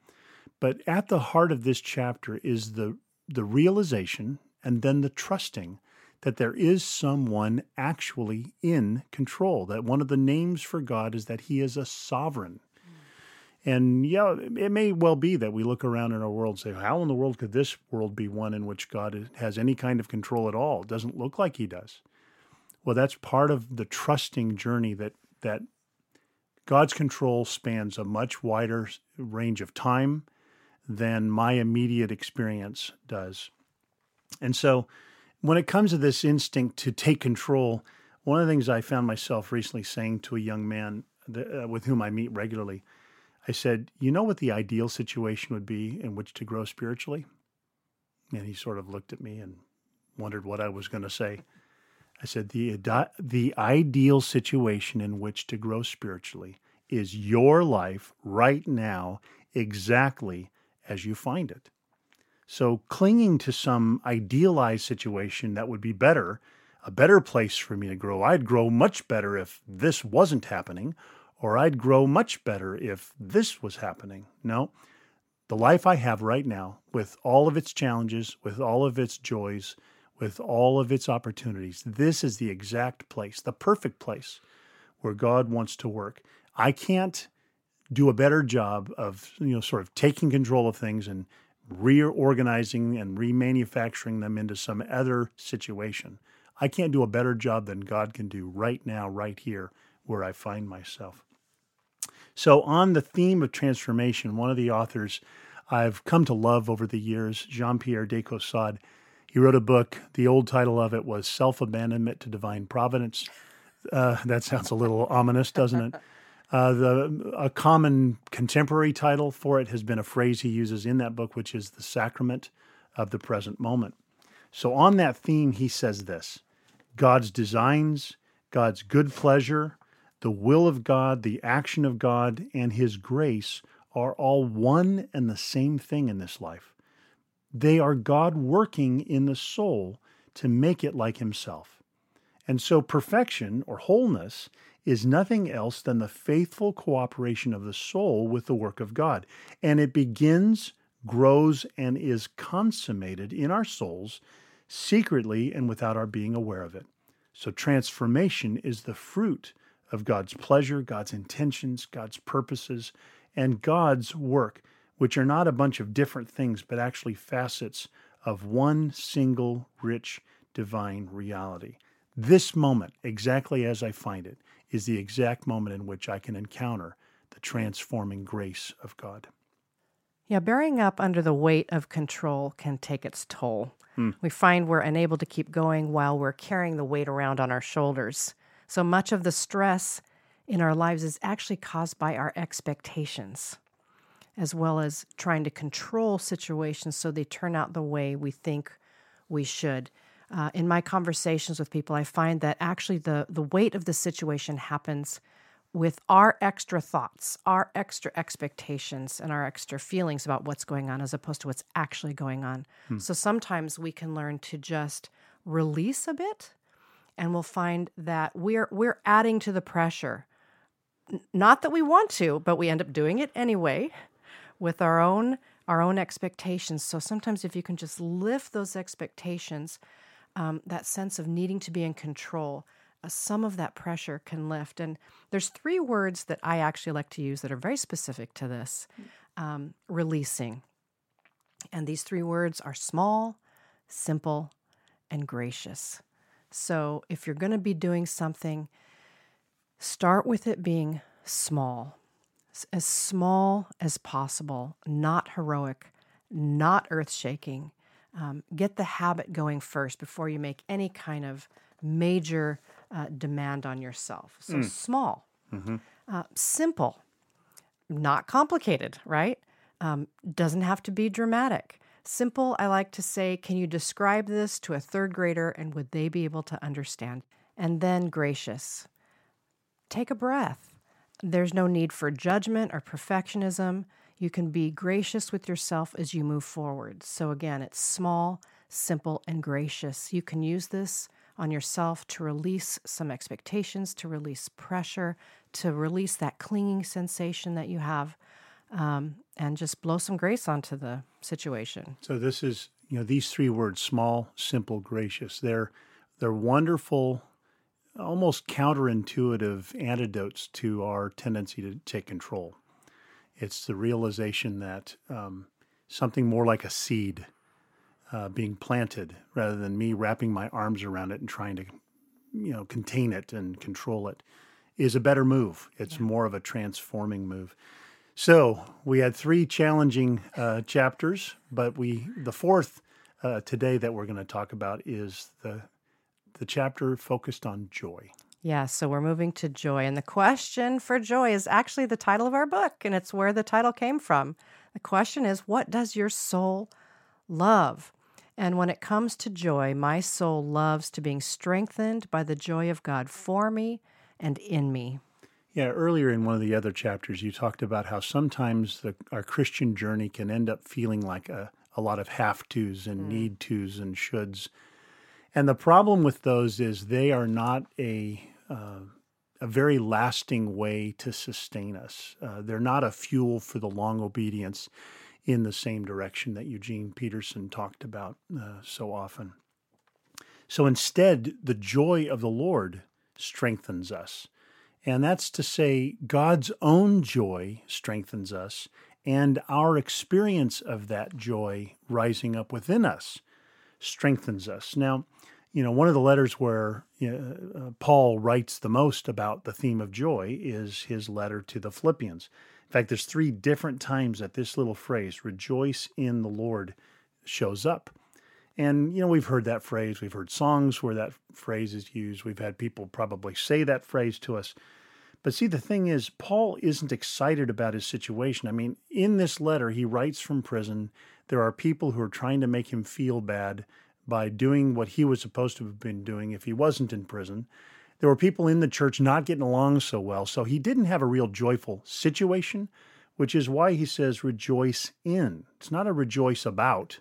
But 0.65 0.81
at 0.88 1.10
the 1.10 1.19
heart 1.19 1.51
of 1.51 1.63
this 1.63 1.79
chapter 1.79 2.38
is 2.38 2.72
the, 2.74 2.98
the 3.29 3.43
realization 3.43 4.39
and 4.63 4.81
then 4.81 5.01
the 5.01 5.12
trusting 5.12 5.79
that 6.22 6.38
there 6.38 6.55
is 6.55 6.84
someone 6.84 7.62
actually 7.77 8.55
in 8.63 9.03
control, 9.12 9.67
that 9.67 9.84
one 9.84 10.01
of 10.01 10.07
the 10.07 10.17
names 10.17 10.63
for 10.63 10.81
God 10.81 11.13
is 11.13 11.25
that 11.25 11.41
he 11.41 11.62
is 11.62 11.77
a 11.77 11.86
sovereign. 11.86 12.62
Mm. 12.79 13.74
And 13.75 14.05
yeah, 14.07 14.36
it 14.57 14.72
may 14.72 14.91
well 14.91 15.15
be 15.15 15.36
that 15.36 15.53
we 15.53 15.62
look 15.63 15.86
around 15.86 16.13
in 16.13 16.24
our 16.24 16.31
world 16.31 16.53
and 16.53 16.60
say, 16.60 16.81
how 16.81 17.00
in 17.03 17.10
the 17.10 17.13
world 17.13 17.38
could 17.38 17.51
this 17.51 17.77
world 17.91 18.15
be 18.15 18.27
one 18.27 18.55
in 18.55 18.65
which 18.65 18.89
God 18.89 19.29
has 19.36 19.60
any 19.60 19.75
kind 19.75 20.00
of 20.00 20.07
control 20.07 20.48
at 20.48 20.55
all? 20.55 20.81
It 20.81 20.88
doesn't 20.88 21.15
look 21.15 21.38
like 21.38 21.57
he 21.57 21.67
does. 21.67 22.01
Well, 22.84 22.95
that's 22.95 23.13
part 23.13 23.51
of 23.51 23.75
the 23.77 23.86
trusting 23.86 24.57
journey 24.57 24.95
that 24.95 25.13
that 25.41 25.62
God's 26.65 26.93
control 26.93 27.45
spans 27.45 28.00
a 28.00 28.03
much 28.03 28.41
wider 28.41 28.89
range 29.15 29.62
of 29.62 29.72
time 29.75 30.24
than 30.88 31.30
my 31.30 31.54
immediate 31.54 32.12
experience 32.12 32.92
does. 33.08 33.50
And 34.42 34.56
so 34.56 34.88
when 35.42 35.58
it 35.58 35.68
comes 35.68 35.92
to 35.92 35.98
this 35.98 36.24
instinct 36.24 36.77
to 36.77 36.92
take 36.92 37.20
control, 37.20 37.84
one 38.24 38.42
of 38.42 38.48
the 38.48 38.51
things 38.51 38.70
I 38.70 38.82
found 38.82 39.08
myself 39.08 39.51
recently 39.51 39.84
saying 39.84 40.20
to 40.22 40.36
a 40.36 40.39
young 40.39 40.68
man 40.68 41.04
that, 41.27 41.63
uh, 41.63 41.68
with 41.68 41.86
whom 41.86 42.01
I 42.01 42.10
meet 42.10 42.32
regularly, 42.32 42.84
I 43.48 43.51
said, 43.51 43.92
You 44.00 44.12
know 44.12 44.24
what 44.24 44.38
the 44.38 44.51
ideal 44.51 44.89
situation 44.89 45.54
would 45.54 45.65
be 45.65 46.00
in 46.04 46.15
which 46.15 46.34
to 46.36 46.46
grow 46.46 46.65
spiritually? 46.65 47.25
And 48.32 48.46
he 48.46 48.54
sort 48.54 48.80
of 48.80 48.89
looked 48.89 49.13
at 49.13 49.22
me 49.22 49.39
and 49.39 49.58
wondered 50.18 50.46
what 50.46 50.62
I 50.62 50.70
was 50.70 50.88
going 50.88 51.04
to 51.04 51.10
say. 51.10 51.42
I 52.22 52.25
said, 52.25 52.50
the, 52.50 52.80
the 53.20 53.54
ideal 53.58 54.22
situation 54.22 55.01
in 55.01 55.20
which 55.20 55.48
to 55.48 55.58
grow 55.58 55.84
spiritually 55.84 56.60
is 56.89 57.15
your 57.15 57.63
life 57.63 58.13
right 58.24 58.65
now, 58.68 59.20
exactly 59.54 60.50
as 60.88 61.06
you 61.06 61.15
find 61.15 61.51
it. 61.51 61.70
So, 62.48 62.82
clinging 62.89 63.39
to 63.39 63.51
some 63.51 64.01
idealized 64.06 64.86
situation 64.86 65.56
that 65.56 65.68
would 65.68 65.82
be 65.82 65.94
better, 65.94 66.39
a 66.86 66.92
better 66.92 67.20
place 67.20 67.58
for 67.58 67.75
me 67.75 67.88
to 67.88 67.96
grow, 67.96 68.22
I'd 68.22 68.46
grow 68.46 68.70
much 68.70 69.08
better 69.08 69.38
if 69.38 69.62
this 69.68 70.06
wasn't 70.06 70.46
happening, 70.46 70.94
or 71.42 71.58
I'd 71.58 71.77
grow 71.77 72.06
much 72.06 72.44
better 72.44 72.75
if 72.75 73.13
this 73.20 73.63
was 73.63 73.77
happening. 73.77 74.27
No, 74.44 74.72
the 75.48 75.58
life 75.58 75.88
I 75.88 75.96
have 75.96 76.22
right 76.22 76.46
now, 76.46 76.80
with 76.94 77.18
all 77.24 77.48
of 77.48 77.58
its 77.58 77.74
challenges, 77.74 78.38
with 78.44 78.60
all 78.60 78.86
of 78.86 79.00
its 79.00 79.18
joys, 79.18 79.75
with 80.20 80.39
all 80.39 80.80
of 80.80 80.92
its 80.92 81.10
opportunities. 81.10 81.84
This 81.86 82.24
is 82.24 82.38
the 82.38 82.50
exact 82.50 83.10
place, 83.10 83.42
the 83.42 83.54
perfect 83.54 84.00
place 84.00 84.39
where 85.02 85.13
God 85.13 85.50
wants 85.50 85.76
to 85.78 85.88
work. 85.88 86.21
I 86.56 86.71
can't 86.71 87.28
do 87.91 88.10
a 88.10 88.13
better 88.13 88.43
job 88.43 88.91
of, 88.98 89.32
you 89.39 89.48
know, 89.48 89.62
sort 89.62 89.82
of 89.82 89.93
taking 89.95 90.30
control 90.30 90.67
of 90.67 90.76
things 90.76 91.08
and 91.08 91.26
reorganizing 91.69 92.98
and 92.98 93.17
remanufacturing 93.17 94.21
them 94.21 94.38
into 94.38 94.56
some 94.56 94.84
other 94.89 95.32
situation. 95.36 96.19
I 96.60 96.67
can't 96.67 96.91
do 96.91 97.04
a 97.04 97.08
better 97.08 97.34
job 97.34 97.65
than 97.65 97.82
God 97.82 98.13
can 98.13 98.28
do 98.28 98.48
right 98.48 98.82
now, 98.86 99.10
right 99.10 99.39
here, 99.39 99.71
where 100.06 100.24
I 100.24 100.32
find 100.32 100.67
myself. 100.67 101.24
So, 102.34 102.62
on 102.62 102.93
the 102.93 103.02
theme 103.02 103.43
of 103.43 103.52
transformation, 103.52 104.38
one 104.38 104.50
of 104.50 104.58
the 104.58 104.71
authors 104.71 105.21
I've 105.69 106.04
come 106.04 106.26
to 106.26 106.34
love 106.34 106.69
over 106.69 106.86
the 106.86 107.00
years, 107.00 107.45
Jean 107.50 107.80
Pierre 107.80 108.06
de 108.06 108.21
Caussade, 108.21 108.80
he 109.32 109.39
wrote 109.39 109.56
a 109.56 109.62
book. 109.62 110.02
The 110.13 110.28
old 110.28 110.48
title 110.48 110.80
of 110.80 110.93
it 110.93 111.06
was 111.06 111.28
Self 111.28 111.60
Abandonment 111.60 112.19
to 112.21 112.30
Divine 112.30 112.67
Providence. 112.67 113.28
Uh, 113.91 114.17
that 114.26 114.43
sounds 114.43 114.71
a 114.71 114.76
little 114.76 115.06
ominous, 115.10 115.52
doesn't 115.52 115.93
it? 115.93 116.02
Uh, 116.51 116.73
the 116.73 117.34
a 117.38 117.49
common 117.49 118.17
contemporary 118.31 118.93
title 118.93 119.31
for 119.31 119.60
it 119.60 119.69
has 119.69 119.84
been 119.84 119.99
a 119.99 120.03
phrase 120.03 120.41
he 120.41 120.49
uses 120.49 120.86
in 120.86 120.97
that 120.99 121.15
book, 121.15 121.36
which 121.36 121.55
is 121.55 121.71
the 121.71 121.84
sacrament 121.84 122.51
of 122.95 123.10
the 123.10 123.19
present 123.19 123.60
moment. 123.60 123.95
So, 124.51 124.73
on 124.73 124.97
that 124.97 125.17
theme, 125.17 125.53
he 125.53 125.67
says 125.67 126.05
this 126.05 126.39
God's 126.95 127.31
designs, 127.31 128.15
God's 128.51 128.84
good 128.84 129.12
pleasure, 129.12 129.77
the 130.21 130.31
will 130.31 130.67
of 130.67 130.84
God, 130.84 131.23
the 131.23 131.39
action 131.43 131.86
of 131.86 131.99
God, 131.99 132.45
and 132.53 132.73
His 132.73 132.97
grace 132.97 133.62
are 133.93 134.13
all 134.13 134.45
one 134.45 135.08
and 135.13 135.29
the 135.29 135.38
same 135.38 135.77
thing 135.77 136.10
in 136.10 136.19
this 136.19 136.41
life. 136.41 136.73
They 137.53 137.79
are 137.79 137.95
God 137.95 138.36
working 138.36 139.01
in 139.01 139.25
the 139.25 139.36
soul 139.36 139.99
to 140.36 140.47
make 140.47 140.84
it 140.84 140.95
like 140.95 141.17
Himself. 141.17 141.84
And 142.47 142.62
so, 142.62 142.81
perfection 142.81 143.63
or 143.67 143.77
wholeness 143.77 144.49
is 144.86 145.06
nothing 145.06 145.52
else 145.52 145.82
than 145.82 146.00
the 146.00 146.08
faithful 146.08 146.71
cooperation 146.71 147.54
of 147.54 147.63
the 147.63 147.74
soul 147.74 148.28
with 148.28 148.45
the 148.45 148.56
work 148.56 148.80
of 148.80 148.93
God. 148.93 149.26
And 149.63 149.80
it 149.80 149.93
begins, 149.93 150.74
grows, 151.06 151.65
and 151.78 151.98
is 151.98 152.28
consummated 152.28 153.34
in 153.34 153.52
our 153.52 153.65
souls 153.65 154.21
secretly 154.67 155.54
and 155.54 155.67
without 155.67 155.98
our 155.98 156.08
being 156.08 156.36
aware 156.36 156.62
of 156.62 156.76
it. 156.76 156.86
So, 157.34 157.52
transformation 157.52 158.58
is 158.58 158.84
the 158.84 158.93
fruit 158.93 159.54
of 159.91 160.06
God's 160.06 160.34
pleasure, 160.34 160.82
God's 160.82 161.13
intentions, 161.13 161.86
God's 161.86 162.17
purposes, 162.17 162.93
and 163.36 163.62
God's 163.62 164.15
work 164.15 164.62
which 164.98 165.17
are 165.17 165.26
not 165.26 165.48
a 165.48 165.52
bunch 165.52 165.80
of 165.80 165.93
different 165.93 166.30
things, 166.30 166.62
but 166.62 166.80
actually 166.80 167.13
facets 167.13 167.88
of 168.26 168.45
one 168.45 168.91
single 168.91 169.69
rich 169.82 170.21
divine 170.54 171.10
reality. 171.12 171.76
This 172.15 172.56
moment, 172.56 172.93
exactly 173.04 173.65
as 173.65 173.84
I 173.84 173.91
find 173.91 174.26
it, 174.26 174.38
is 174.71 174.86
the 174.86 174.97
exact 174.97 175.47
moment 175.47 175.75
in 175.75 175.86
which 175.86 176.10
I 176.10 176.19
can 176.19 176.36
encounter 176.36 176.97
the 177.32 177.39
transforming 177.39 178.23
grace 178.23 178.73
of 178.84 178.95
God. 178.97 179.28
Yeah, 180.28 180.39
bearing 180.39 180.80
up 180.80 180.99
under 180.99 181.21
the 181.21 181.34
weight 181.34 181.69
of 181.71 181.89
control 181.89 182.54
can 182.58 182.78
take 182.78 183.06
its 183.06 183.25
toll. 183.30 183.73
Hmm. 183.95 184.12
We 184.21 184.30
find 184.30 184.67
we're 184.67 184.80
unable 184.80 185.17
to 185.17 185.25
keep 185.25 185.51
going 185.51 185.93
while 185.93 186.17
we're 186.17 186.32
carrying 186.32 186.78
the 186.78 186.84
weight 186.84 187.08
around 187.08 187.39
on 187.39 187.51
our 187.51 187.62
shoulders. 187.62 188.34
So 188.67 188.84
much 188.84 189.12
of 189.12 189.23
the 189.23 189.32
stress 189.32 190.01
in 190.47 190.62
our 190.62 190.73
lives 190.73 191.04
is 191.04 191.19
actually 191.21 191.58
caused 191.58 191.99
by 191.99 192.15
our 192.15 192.34
expectations 192.36 193.58
as 194.38 194.54
well 194.54 194.80
as 194.80 195.06
trying 195.17 195.43
to 195.43 195.49
control 195.49 196.17
situations 196.17 196.95
so 196.95 197.12
they 197.12 197.23
turn 197.23 197.56
out 197.56 197.73
the 197.73 197.82
way 197.82 198.15
we 198.15 198.32
think 198.32 198.71
we 199.30 199.43
should. 199.43 199.89
Uh, 200.31 200.49
in 200.53 200.67
my 200.67 200.81
conversations 200.81 201.59
with 201.59 201.69
people, 201.69 201.95
I 201.95 202.03
find 202.03 202.41
that 202.41 202.57
actually 202.59 202.97
the, 202.97 203.25
the 203.29 203.43
weight 203.43 203.75
of 203.75 203.85
the 203.85 203.93
situation 203.93 204.57
happens 204.57 205.19
with 205.71 205.99
our 206.07 206.38
extra 206.41 206.79
thoughts, 206.79 207.38
our 207.45 207.69
extra 207.75 208.11
expectations, 208.15 209.19
and 209.19 209.31
our 209.31 209.45
extra 209.45 209.77
feelings 209.77 210.25
about 210.25 210.45
what's 210.45 210.63
going 210.63 210.89
on 210.89 211.01
as 211.01 211.13
opposed 211.13 211.41
to 211.41 211.47
what's 211.47 211.65
actually 211.75 212.13
going 212.13 212.45
on. 212.45 212.65
Hmm. 212.88 212.97
So 212.97 213.13
sometimes 213.13 213.77
we 213.77 213.91
can 213.91 214.15
learn 214.15 214.39
to 214.39 214.57
just 214.57 215.09
release 215.43 216.07
a 216.07 216.13
bit 216.13 216.53
and 217.17 217.33
we'll 217.33 217.43
find 217.43 217.89
that 217.97 218.35
we're 218.35 218.67
we're 218.71 218.99
adding 219.05 219.39
to 219.39 219.51
the 219.51 219.61
pressure. 219.61 220.25
Not 221.33 221.61
that 221.61 221.71
we 221.71 221.81
want 221.81 222.09
to, 222.11 222.39
but 222.39 222.55
we 222.55 222.69
end 222.69 222.81
up 222.81 222.91
doing 222.91 223.19
it 223.19 223.31
anyway 223.35 223.91
with 224.59 224.81
our 224.81 224.99
own 224.99 225.38
our 225.67 225.81
own 225.81 225.97
expectations. 225.97 226.83
So 226.83 226.99
sometimes 226.99 227.43
if 227.43 227.55
you 227.55 227.63
can 227.63 227.75
just 227.75 227.99
lift 227.99 228.53
those 228.53 228.75
expectations, 228.75 229.79
um, 230.36 230.62
that 230.65 230.86
sense 230.86 231.19
of 231.19 231.28
needing 231.28 231.60
to 231.60 231.71
be 231.71 231.84
in 231.84 231.93
control, 231.93 232.65
uh, 233.04 233.08
some 233.08 233.43
of 233.43 233.58
that 233.58 233.76
pressure 233.76 234.21
can 234.26 234.50
lift. 234.50 234.80
And 234.80 234.98
there's 235.32 235.50
three 235.50 235.80
words 235.80 236.26
that 236.26 236.39
I 236.43 236.58
actually 236.58 236.93
like 236.93 237.10
to 237.12 237.21
use 237.21 237.41
that 237.41 237.52
are 237.52 237.58
very 237.58 237.78
specific 237.78 238.34
to 238.36 238.48
this 238.48 238.88
um, 239.38 239.74
releasing. 239.88 240.62
And 241.71 241.88
these 241.88 242.04
three 242.04 242.24
words 242.24 242.62
are 242.62 242.74
small, 242.74 243.38
simple, 243.88 244.52
and 245.10 245.28
gracious. 245.28 246.02
So 246.52 247.04
if 247.10 247.26
you're 247.26 247.36
going 247.36 247.52
to 247.52 247.58
be 247.58 247.74
doing 247.74 248.06
something, 248.06 248.67
start 249.80 250.26
with 250.26 250.48
it 250.48 250.63
being 250.63 251.02
small 251.24 251.98
as 252.71 252.86
small 252.86 253.67
as 253.80 253.98
possible, 253.98 254.78
not 254.86 255.30
heroic, 255.36 255.91
not 256.32 256.88
earth 256.89 257.12
shaking. 257.12 257.71
Um, 258.19 258.43
get 258.56 258.78
the 258.78 258.84
habit 258.84 259.34
going 259.34 259.60
first 259.60 259.99
before 259.99 260.30
you 260.30 260.39
make 260.39 260.63
any 260.69 260.88
kind 260.88 261.25
of 261.25 261.49
major 261.82 262.60
uh, 262.89 263.08
demand 263.17 263.65
on 263.65 263.82
yourself. 263.82 264.38
So 264.39 264.54
small, 264.69 265.28
uh, 266.08 266.23
simple, 266.34 267.01
not 267.89 268.25
complicated, 268.28 268.97
right? 269.06 269.38
Um, 269.82 270.08
doesn't 270.34 270.62
have 270.62 270.82
to 270.84 270.91
be 270.91 271.10
dramatic. 271.10 271.80
Simple, 272.06 272.56
I 272.60 272.67
like 272.67 272.91
to 272.91 273.01
say, 273.01 273.36
can 273.36 273.58
you 273.58 273.67
describe 273.67 274.28
this 274.28 274.60
to 274.62 274.73
a 274.75 274.80
third 274.80 275.13
grader 275.13 275.49
and 275.49 275.73
would 275.75 275.91
they 275.91 276.08
be 276.08 276.23
able 276.23 276.43
to 276.43 276.63
understand? 276.63 277.23
And 277.58 277.82
then 277.82 278.10
gracious. 278.10 278.88
Take 279.89 280.10
a 280.10 280.15
breath. 280.15 280.71
There's 281.23 281.54
no 281.54 281.67
need 281.67 281.91
for 281.91 282.12
judgment 282.12 282.71
or 282.73 282.82
perfectionism. 282.82 283.86
You 284.17 284.30
can 284.30 284.49
be 284.49 284.71
gracious 284.71 285.32
with 285.32 285.49
yourself 285.49 285.93
as 285.97 286.13
you 286.13 286.23
move 286.23 286.43
forward. 286.43 287.04
So, 287.04 287.32
again, 287.32 287.62
it's 287.62 287.80
small, 287.80 288.41
simple, 288.69 289.21
and 289.28 289.43
gracious. 289.43 290.13
You 290.13 290.21
can 290.21 290.41
use 290.41 290.67
this 290.67 291.10
on 291.38 291.51
yourself 291.51 292.08
to 292.08 292.23
release 292.23 292.80
some 292.86 293.12
expectations, 293.12 293.93
to 293.95 294.08
release 294.08 294.47
pressure, 294.49 295.17
to 295.54 295.73
release 295.73 296.15
that 296.15 296.39
clinging 296.39 296.84
sensation 296.84 297.56
that 297.56 297.67
you 297.67 297.80
have, 297.80 298.15
um, 298.71 299.17
and 299.36 299.58
just 299.58 299.82
blow 299.82 299.97
some 299.97 300.15
grace 300.15 300.47
onto 300.47 300.78
the 300.78 301.04
situation. 301.21 301.97
So 302.01 302.17
this 302.17 302.41
is, 302.41 302.69
you 302.88 302.97
know, 302.97 303.04
these 303.04 303.30
three 303.30 303.49
words: 303.49 303.82
small, 303.82 304.30
simple, 304.36 304.80
gracious. 304.80 305.39
They're 305.41 305.71
they're 306.19 306.32
wonderful, 306.32 307.21
almost 307.99 308.47
counterintuitive 308.47 309.82
antidotes 309.82 310.47
to 310.47 310.84
our 310.84 311.10
tendency 311.10 311.62
to 311.62 311.80
take 311.86 312.06
control. 312.06 312.56
It's 313.38 313.65
the 313.65 313.76
realization 313.76 314.60
that 314.60 314.95
um, 315.10 315.48
something 315.88 316.26
more 316.26 316.45
like 316.45 316.63
a 316.63 316.69
seed 316.69 317.26
uh, 318.12 318.30
being 318.30 318.56
planted, 318.56 319.15
rather 319.34 319.56
than 319.56 319.78
me 319.78 319.93
wrapping 319.93 320.32
my 320.32 320.48
arms 320.50 320.84
around 320.84 321.12
it 321.12 321.19
and 321.19 321.30
trying 321.30 321.56
to, 321.58 321.65
you 322.34 322.54
know, 322.54 322.65
contain 322.65 323.12
it 323.12 323.34
and 323.34 323.60
control 323.60 324.08
it, 324.08 324.24
is 324.78 324.95
a 324.95 325.00
better 325.00 325.26
move. 325.26 325.69
It's 325.78 326.00
more 326.00 326.26
of 326.26 326.34
a 326.34 326.39
transforming 326.39 327.28
move. 327.28 327.56
So 328.13 328.63
we 328.86 329.00
had 329.00 329.15
three 329.15 329.45
challenging 329.45 330.21
uh, 330.38 330.62
chapters, 330.62 331.36
but 331.52 331.78
we 331.78 332.08
the 332.17 332.32
fourth 332.32 332.82
uh, 333.24 333.41
today 333.41 333.78
that 333.78 333.93
we're 333.93 334.06
going 334.06 334.17
to 334.17 334.24
talk 334.24 334.54
about 334.54 334.82
is 334.86 335.32
the 335.43 335.63
the 336.39 336.45
chapter 336.45 336.95
focused 336.95 337.45
on 337.45 337.67
joy. 337.71 338.10
Yeah, 338.45 338.67
so 338.67 338.88
we're 338.88 339.01
moving 339.01 339.31
to 339.31 339.49
joy. 339.49 339.86
And 339.86 339.97
the 339.97 340.03
question 340.03 340.77
for 340.79 340.99
joy 340.99 341.34
is 341.34 341.47
actually 341.47 341.88
the 341.88 341.97
title 341.97 342.27
of 342.27 342.36
our 342.36 342.45
book, 342.45 342.86
and 342.86 342.93
it's 342.93 343.12
where 343.12 343.34
the 343.34 343.41
title 343.41 343.73
came 343.73 343.97
from. 343.97 344.36
The 344.73 344.79
question 344.79 345.25
is, 345.25 345.47
what 345.47 345.71
does 345.71 345.95
your 345.95 346.10
soul 346.10 346.69
love? 347.27 347.91
And 348.38 348.55
when 348.55 348.69
it 348.69 348.81
comes 348.81 349.15
to 349.15 349.31
joy, 349.31 349.73
my 349.73 349.99
soul 349.99 350.45
loves 350.45 350.91
to 350.91 351.01
being 351.01 351.21
strengthened 351.21 352.12
by 352.12 352.21
the 352.21 352.36
joy 352.36 352.69
of 352.69 352.84
God 352.84 353.10
for 353.10 353.49
me 353.49 353.81
and 354.19 354.38
in 354.38 354.71
me. 354.71 354.99
Yeah, 355.53 355.69
earlier 355.69 356.12
in 356.12 356.23
one 356.23 356.36
of 356.36 356.41
the 356.41 356.53
other 356.53 356.71
chapters, 356.71 357.23
you 357.23 357.31
talked 357.31 357.63
about 357.63 357.88
how 357.88 357.99
sometimes 357.99 358.81
the, 358.81 358.93
our 359.12 359.23
Christian 359.23 359.75
journey 359.75 360.08
can 360.08 360.29
end 360.29 360.51
up 360.51 360.67
feeling 360.67 361.01
like 361.01 361.29
a, 361.29 361.49
a 361.75 361.81
lot 361.81 361.97
of 361.97 362.10
have 362.10 362.47
tos 362.47 362.86
and 362.86 363.01
hmm. 363.01 363.08
need 363.08 363.39
tos 363.39 363.79
and 363.79 363.95
shoulds. 363.95 364.49
And 365.34 365.49
the 365.49 365.55
problem 365.55 366.03
with 366.03 366.21
those 366.21 366.60
is 366.60 366.86
they 366.86 367.12
are 367.12 367.27
not 367.27 367.63
a 367.79 368.29
uh, 368.49 368.79
a 369.41 369.47
very 369.47 369.77
lasting 369.77 370.55
way 370.55 370.93
to 370.97 371.12
sustain 371.12 371.75
us. 371.75 372.15
Uh, 372.21 372.41
they're 372.41 372.60
not 372.60 372.84
a 372.84 372.91
fuel 372.91 373.39
for 373.39 373.60
the 373.60 373.69
long 373.69 374.01
obedience 374.01 374.69
in 375.25 375.43
the 375.43 375.51
same 375.51 375.86
direction 375.86 376.34
that 376.36 376.45
Eugene 376.45 376.93
Peterson 376.95 377.49
talked 377.49 377.84
about 377.84 378.17
uh, 378.39 378.60
so 378.63 378.93
often. 378.93 379.34
So 380.47 380.65
instead, 380.65 381.34
the 381.43 381.55
joy 381.55 382.08
of 382.10 382.21
the 382.21 382.29
Lord 382.29 382.84
strengthens 383.17 383.91
us. 383.91 384.27
And 384.86 385.03
that's 385.03 385.31
to 385.31 385.43
say, 385.43 385.95
God's 386.05 386.51
own 386.62 387.01
joy 387.01 387.63
strengthens 387.65 388.31
us, 388.31 388.69
and 389.03 389.41
our 389.49 389.77
experience 389.77 390.62
of 390.62 390.88
that 390.89 391.17
joy 391.17 391.73
rising 391.89 392.36
up 392.36 392.53
within 392.53 392.86
us 392.86 393.19
strengthens 393.79 394.47
us. 394.47 394.75
Now, 394.75 395.05
you 395.56 395.63
know, 395.63 395.72
one 395.72 395.88
of 395.88 395.94
the 395.94 396.02
letters 396.02 396.34
where 396.34 396.84
you 397.00 397.10
know, 397.10 397.68
uh, 397.68 397.72
Paul 397.80 398.20
writes 398.20 398.60
the 398.60 398.68
most 398.68 399.08
about 399.08 399.46
the 399.46 399.54
theme 399.54 399.80
of 399.80 399.89
joy 399.89 400.38
is 400.41 400.84
his 400.84 401.08
letter 401.08 401.41
to 401.44 401.62
the 401.62 401.72
Philippians. 401.72 402.30
In 402.68 402.72
fact, 402.74 402.89
there's 402.89 403.06
three 403.06 403.32
different 403.32 403.80
times 403.80 404.20
that 404.20 404.34
this 404.34 404.58
little 404.58 404.76
phrase, 404.76 405.24
rejoice 405.24 405.88
in 405.96 406.24
the 406.24 406.30
Lord, 406.30 406.74
shows 407.24 407.65
up. 407.65 407.89
And, 408.58 408.94
you 408.94 409.00
know, 409.00 409.08
we've 409.08 409.28
heard 409.28 409.46
that 409.46 409.63
phrase. 409.63 410.02
We've 410.02 410.12
heard 410.12 410.30
songs 410.30 410.84
where 410.84 410.96
that 410.96 411.13
phrase 411.34 411.74
is 411.74 411.96
used. 411.96 412.26
We've 412.26 412.38
had 412.38 412.58
people 412.58 412.88
probably 412.88 413.34
say 413.34 413.63
that 413.63 413.86
phrase 413.86 414.20
to 414.20 414.36
us. 414.36 414.56
But 415.24 415.34
see, 415.34 415.48
the 415.48 415.58
thing 415.58 415.88
is, 415.88 416.10
Paul 416.10 416.58
isn't 416.63 416.91
excited 416.91 417.50
about 417.50 417.76
his 417.76 417.86
situation. 417.86 418.50
I 418.50 418.52
mean, 418.52 418.76
in 418.91 419.15
this 419.15 419.39
letter, 419.39 419.70
he 419.70 419.86
writes 419.86 420.20
from 420.20 420.44
prison. 420.44 420.91
There 421.30 421.41
are 421.41 421.54
people 421.54 421.91
who 421.91 422.02
are 422.02 422.10
trying 422.10 422.41
to 422.41 422.48
make 422.48 422.74
him 422.74 422.84
feel 422.84 423.22
bad 423.22 423.63
by 424.08 424.30
doing 424.30 424.76
what 424.76 424.89
he 424.89 425.06
was 425.06 425.22
supposed 425.22 425.58
to 425.58 425.65
have 425.65 425.80
been 425.80 426.04
doing 426.04 426.32
if 426.32 426.44
he 426.44 426.54
wasn't 426.54 426.94
in 426.94 427.06
prison. 427.06 427.48
There 428.00 428.10
were 428.10 428.15
people 428.15 428.48
in 428.48 428.60
the 428.60 428.68
church 428.68 429.00
not 429.00 429.26
getting 429.26 429.41
along 429.41 429.80
so 429.80 430.00
well. 430.00 430.26
So 430.26 430.44
he 430.44 430.60
didn't 430.60 430.86
have 430.86 431.02
a 431.02 431.08
real 431.08 431.28
joyful 431.28 431.82
situation, 431.86 432.70
which 433.15 433.34
is 433.34 433.50
why 433.50 433.74
he 433.74 433.86
says 433.86 434.24
rejoice 434.24 434.91
in. 435.04 435.46
It's 435.58 435.72
not 435.72 435.88
a 435.88 435.94
rejoice 435.94 436.46
about 436.46 437.00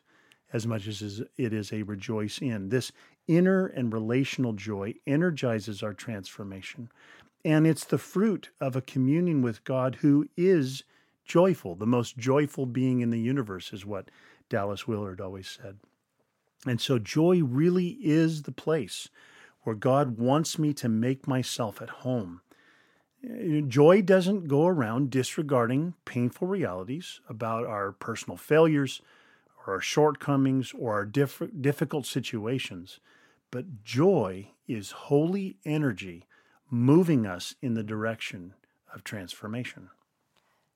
as 0.53 0.67
much 0.67 0.87
as 0.87 1.23
it 1.37 1.53
is 1.53 1.73
a 1.73 1.83
rejoice 1.83 2.39
in. 2.39 2.69
This 2.69 2.93
inner 3.27 3.67
and 3.67 3.93
relational 3.93 4.53
joy 4.53 4.95
energizes 5.07 5.83
our 5.83 5.95
transformation. 5.95 6.91
And 7.45 7.67
it's 7.67 7.85
the 7.85 7.99
fruit 7.99 8.51
of 8.61 8.77
a 8.77 8.81
communion 8.81 9.43
with 9.43 9.65
God 9.65 9.97
who 9.97 10.29
is 10.37 10.85
joyful. 11.25 11.75
The 11.75 11.87
most 11.87 12.17
joyful 12.17 12.67
being 12.67 13.01
in 13.01 13.11
the 13.11 13.21
universe 13.21 13.73
is 13.73 13.85
what 13.85 14.11
Dallas 14.49 14.87
Willard 14.87 15.21
always 15.21 15.49
said. 15.49 15.79
And 16.67 16.81
so 16.81 16.99
joy 16.99 17.43
really 17.43 17.99
is 18.01 18.43
the 18.43 18.53
place 18.53 19.09
where 19.63 19.77
God 19.77 20.19
wants 20.19 20.59
me 20.59 20.73
to 20.75 20.89
make 20.89 21.27
myself 21.27 21.83
at 21.83 21.91
home. 21.91 22.41
Eh, 23.23 23.63
joy 23.67 24.03
doesn't 24.03 24.49
go 24.49 24.67
around 24.67 25.11
disregarding 25.11 25.95
painful 26.05 26.49
realities 26.49 27.21
about 27.29 27.67
our 27.67 27.93
personal 27.93 28.37
failures 28.37 29.01
or 29.59 29.75
our 29.75 29.81
shortcomings 29.81 30.73
or 30.79 30.93
our 30.93 31.07
diff- 31.07 31.43
difficult 31.61 32.07
situations, 32.07 33.01
but 33.51 33.85
joy 33.85 34.51
is 34.69 34.91
holy 34.93 35.57
energy 35.65 36.27
moving 36.71 37.27
us 37.27 37.55
in 37.63 37.75
the 37.75 37.83
direction 37.83 38.55
of 38.95 39.05
transformation. 39.05 39.91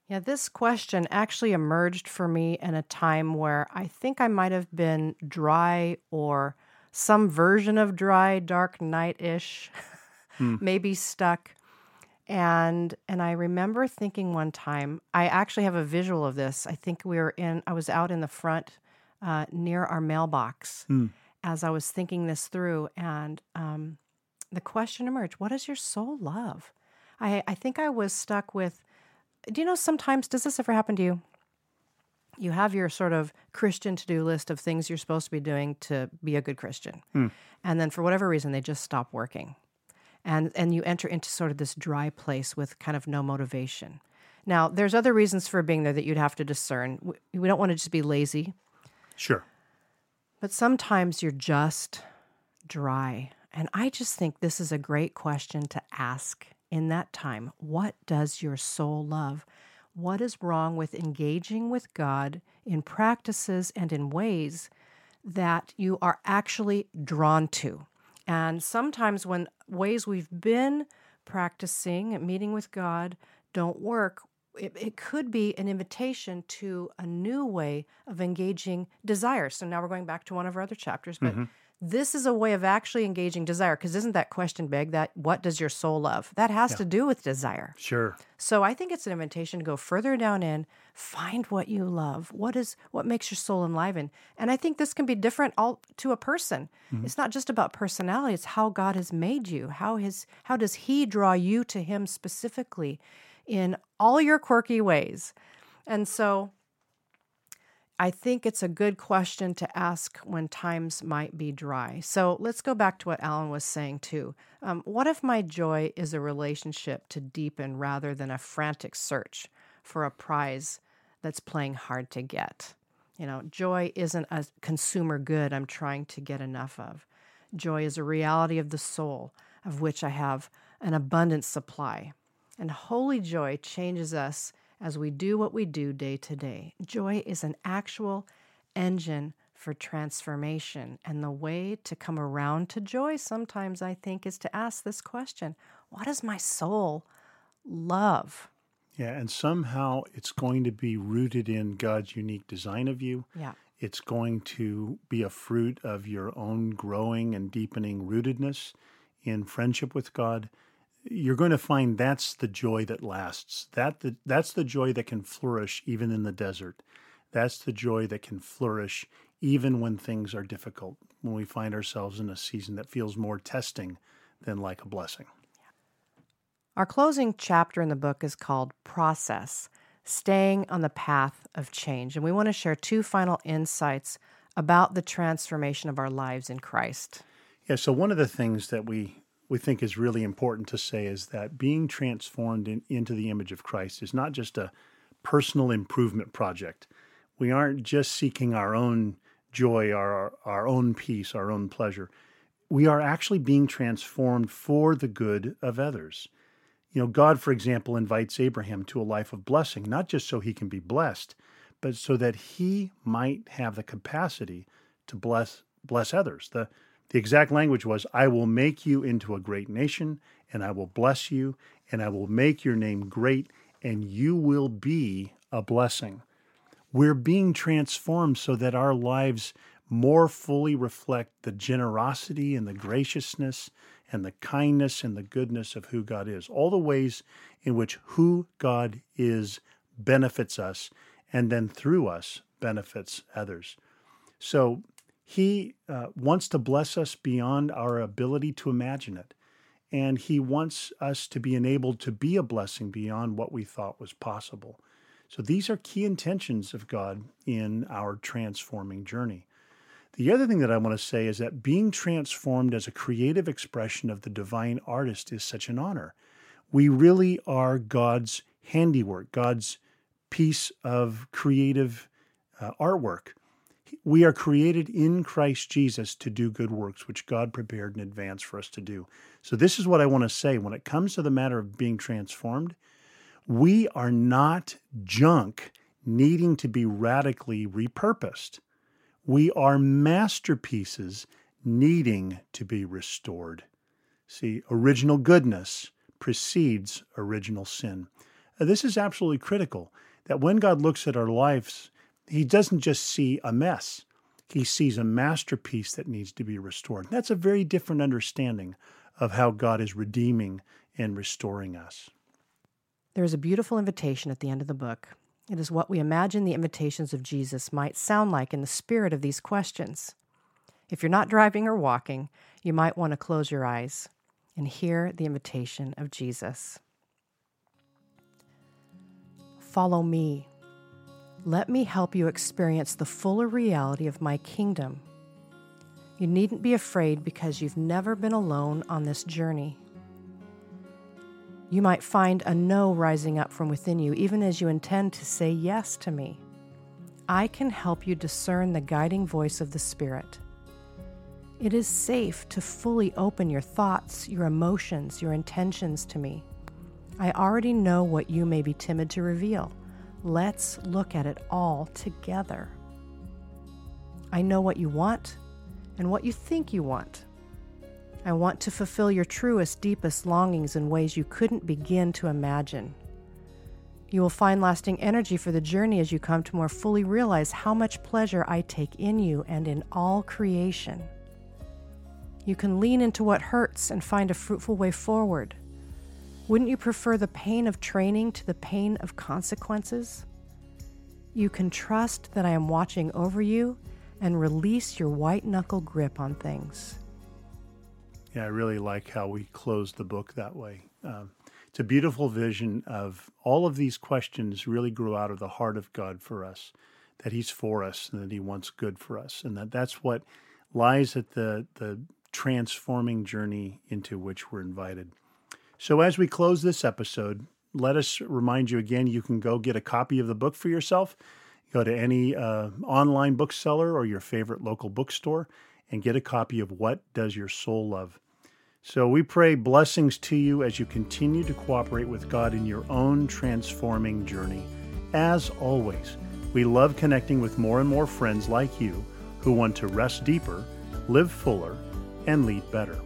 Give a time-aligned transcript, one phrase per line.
[0.09, 4.53] Yeah, this question actually emerged for me in a time where I think I might
[4.53, 6.57] have been dry or
[6.93, 9.71] some version of dry, dark night ish,
[10.39, 11.51] maybe stuck.
[12.27, 16.67] And and I remember thinking one time, I actually have a visual of this.
[16.67, 18.79] I think we were in, I was out in the front
[19.21, 20.87] uh, near our mailbox
[21.45, 23.99] as I was thinking this through, and um,
[24.53, 26.73] the question emerged: What does your soul love?
[27.21, 28.81] I I think I was stuck with
[29.53, 31.23] do you know sometimes does this ever happen to you?
[32.39, 35.77] You have your sort of christian to-do list of things you're supposed to be doing
[35.81, 37.03] to be a good christian.
[37.13, 37.27] Hmm.
[37.65, 39.57] And then for whatever reason they just stop working.
[40.25, 44.01] And and you enter into sort of this dry place with kind of no motivation.
[44.47, 46.99] Now there's other reasons for being there that you'd have to discern.
[47.03, 48.55] We, we don't want to just be lazy.
[49.17, 49.45] Sure.
[50.41, 52.03] but sometimes you're just
[52.69, 53.31] dry.
[53.53, 57.53] And I just think this is a great question to ask in that time.
[57.59, 59.45] What does your soul love?
[59.95, 64.71] What is wrong with engaging with God in practices and in ways
[65.25, 67.87] that you are actually drawn to?
[68.27, 70.87] And sometimes when ways we've been
[71.25, 73.17] practicing, meeting with God,
[73.53, 74.21] don't work,
[74.59, 79.51] it, it could be an invitation to a new way of engaging desire.
[79.51, 81.45] So now we're going back to one of our other chapters, but mm-hmm.
[81.81, 83.77] This is a way of actually engaging desire.
[83.77, 84.91] Because isn't that question big?
[84.91, 86.33] That what does your soul love?
[86.35, 87.75] That has to do with desire.
[87.79, 88.17] Sure.
[88.37, 92.33] So I think it's an invitation to go further down in, find what you love.
[92.33, 94.11] What is what makes your soul enliven?
[94.37, 96.69] And I think this can be different all to a person.
[96.93, 97.05] Mm-hmm.
[97.05, 99.69] It's not just about personality, it's how God has made you.
[99.69, 102.99] How his how does he draw you to him specifically
[103.47, 105.33] in all your quirky ways?
[105.87, 106.51] And so
[108.01, 111.99] I think it's a good question to ask when times might be dry.
[112.01, 114.37] So let's go back to what Alan was saying too.
[114.63, 119.49] Um, what if my joy is a relationship to deepen rather than a frantic search
[119.83, 120.79] for a prize
[121.23, 122.75] that's playing hard to get?
[123.17, 127.05] You know, joy isn't a consumer good I'm trying to get enough of.
[127.57, 129.33] Joy is a reality of the soul,
[129.65, 130.49] of which I have
[130.81, 132.13] an abundant supply.
[132.61, 136.75] And holy joy changes us as we do what we do day to day.
[136.85, 138.27] Joy is an actual
[138.77, 140.99] engine for transformation.
[141.05, 145.01] And the way to come around to joy sometimes, I think, is to ask this
[145.01, 145.57] question
[145.91, 147.05] What does my soul
[147.65, 148.49] love?
[148.97, 153.25] Yeah, and somehow it's going to be rooted in God's unique design of you.
[153.39, 153.53] Yeah.
[153.79, 158.73] It's going to be a fruit of your own growing and deepening rootedness
[159.23, 160.51] in friendship with God.
[161.11, 163.69] You're going to find that's the joy that lasts.
[163.73, 166.83] That the, that's the joy that can flourish even in the desert.
[167.33, 169.07] That's the joy that can flourish
[169.41, 170.97] even when things are difficult.
[171.23, 173.99] When we find ourselves in a season that feels more testing
[174.43, 175.27] than like a blessing.
[176.77, 179.69] Our closing chapter in the book is called Process
[180.05, 182.15] Staying on the Path of Change.
[182.17, 184.19] And we want to share two final insights
[184.57, 187.23] about the transformation of our lives in Christ.
[187.69, 191.07] Yeah, so one of the things that we we think is really important to say
[191.07, 194.71] is that being transformed in, into the image of Christ is not just a
[195.23, 196.87] personal improvement project.
[197.39, 199.17] We aren't just seeking our own
[199.53, 202.11] joy, our our own peace, our own pleasure.
[202.69, 206.29] We are actually being transformed for the good of others.
[206.93, 210.41] You know, God, for example, invites Abraham to a life of blessing, not just so
[210.41, 211.35] he can be blessed,
[211.81, 214.67] but so that he might have the capacity
[215.07, 216.51] to bless bless others.
[216.53, 216.69] The
[217.11, 220.21] the exact language was, I will make you into a great nation,
[220.53, 221.57] and I will bless you,
[221.91, 223.51] and I will make your name great,
[223.83, 226.23] and you will be a blessing.
[226.93, 229.55] We're being transformed so that our lives
[229.89, 233.71] more fully reflect the generosity and the graciousness
[234.13, 236.49] and the kindness and the goodness of who God is.
[236.49, 237.23] All the ways
[237.63, 239.61] in which who God is
[239.99, 240.91] benefits us,
[241.33, 243.77] and then through us benefits others.
[244.39, 244.83] So,
[245.31, 249.35] he uh, wants to bless us beyond our ability to imagine it.
[249.93, 254.01] And He wants us to be enabled to be a blessing beyond what we thought
[254.01, 254.81] was possible.
[255.29, 259.47] So these are key intentions of God in our transforming journey.
[260.17, 263.49] The other thing that I want to say is that being transformed as a creative
[263.49, 266.15] expression of the divine artist is such an honor.
[266.73, 269.77] We really are God's handiwork, God's
[270.31, 272.09] piece of creative
[272.59, 273.33] uh, artwork.
[274.05, 278.43] We are created in Christ Jesus to do good works, which God prepared in advance
[278.43, 279.07] for us to do.
[279.43, 281.77] So, this is what I want to say when it comes to the matter of
[281.77, 282.75] being transformed.
[283.47, 285.73] We are not junk
[286.05, 288.61] needing to be radically repurposed.
[289.27, 291.27] We are masterpieces
[291.65, 293.65] needing to be restored.
[294.27, 298.09] See, original goodness precedes original sin.
[298.59, 299.93] This is absolutely critical
[300.25, 301.91] that when God looks at our lives,
[302.31, 304.05] he doesn't just see a mess,
[304.51, 307.07] he sees a masterpiece that needs to be restored.
[307.11, 308.77] That's a very different understanding
[309.21, 310.63] of how God is redeeming
[310.97, 312.11] and restoring us.
[313.15, 315.09] There is a beautiful invitation at the end of the book.
[315.51, 319.13] It is what we imagine the invitations of Jesus might sound like in the spirit
[319.13, 320.15] of these questions.
[320.91, 322.29] If you're not driving or walking,
[322.63, 324.09] you might want to close your eyes
[324.57, 326.79] and hear the invitation of Jesus.
[329.59, 330.49] Follow me.
[331.45, 335.01] Let me help you experience the fuller reality of my kingdom.
[336.19, 339.77] You needn't be afraid because you've never been alone on this journey.
[341.71, 345.25] You might find a no rising up from within you, even as you intend to
[345.25, 346.41] say yes to me.
[347.29, 350.39] I can help you discern the guiding voice of the Spirit.
[351.61, 356.43] It is safe to fully open your thoughts, your emotions, your intentions to me.
[357.19, 359.73] I already know what you may be timid to reveal.
[360.25, 362.69] Let's look at it all together.
[364.33, 365.37] I know what you want
[365.99, 367.25] and what you think you want.
[368.25, 372.95] I want to fulfill your truest, deepest longings in ways you couldn't begin to imagine.
[374.11, 377.53] You will find lasting energy for the journey as you come to more fully realize
[377.53, 381.03] how much pleasure I take in you and in all creation.
[382.45, 385.55] You can lean into what hurts and find a fruitful way forward.
[386.49, 390.25] Wouldn't you prefer the pain of training to the pain of consequences?
[391.35, 393.77] You can trust that I am watching over you
[394.23, 396.99] and release your white knuckle grip on things.
[398.35, 400.87] Yeah, I really like how we close the book that way.
[401.05, 401.31] Um,
[401.69, 405.77] it's a beautiful vision of all of these questions really grew out of the heart
[405.77, 406.73] of God for us,
[407.23, 410.23] that He's for us and that He wants good for us, and that that's what
[410.73, 412.01] lies at the the
[412.33, 415.11] transforming journey into which we're invited.
[415.81, 419.77] So, as we close this episode, let us remind you again you can go get
[419.77, 421.17] a copy of the book for yourself.
[421.73, 425.49] Go to any uh, online bookseller or your favorite local bookstore
[425.91, 428.19] and get a copy of What Does Your Soul Love?
[428.83, 432.85] So, we pray blessings to you as you continue to cooperate with God in your
[432.91, 434.65] own transforming journey.
[435.13, 436.17] As always,
[436.53, 439.05] we love connecting with more and more friends like you
[439.39, 440.65] who want to rest deeper,
[441.07, 441.77] live fuller,
[442.27, 442.99] and lead better.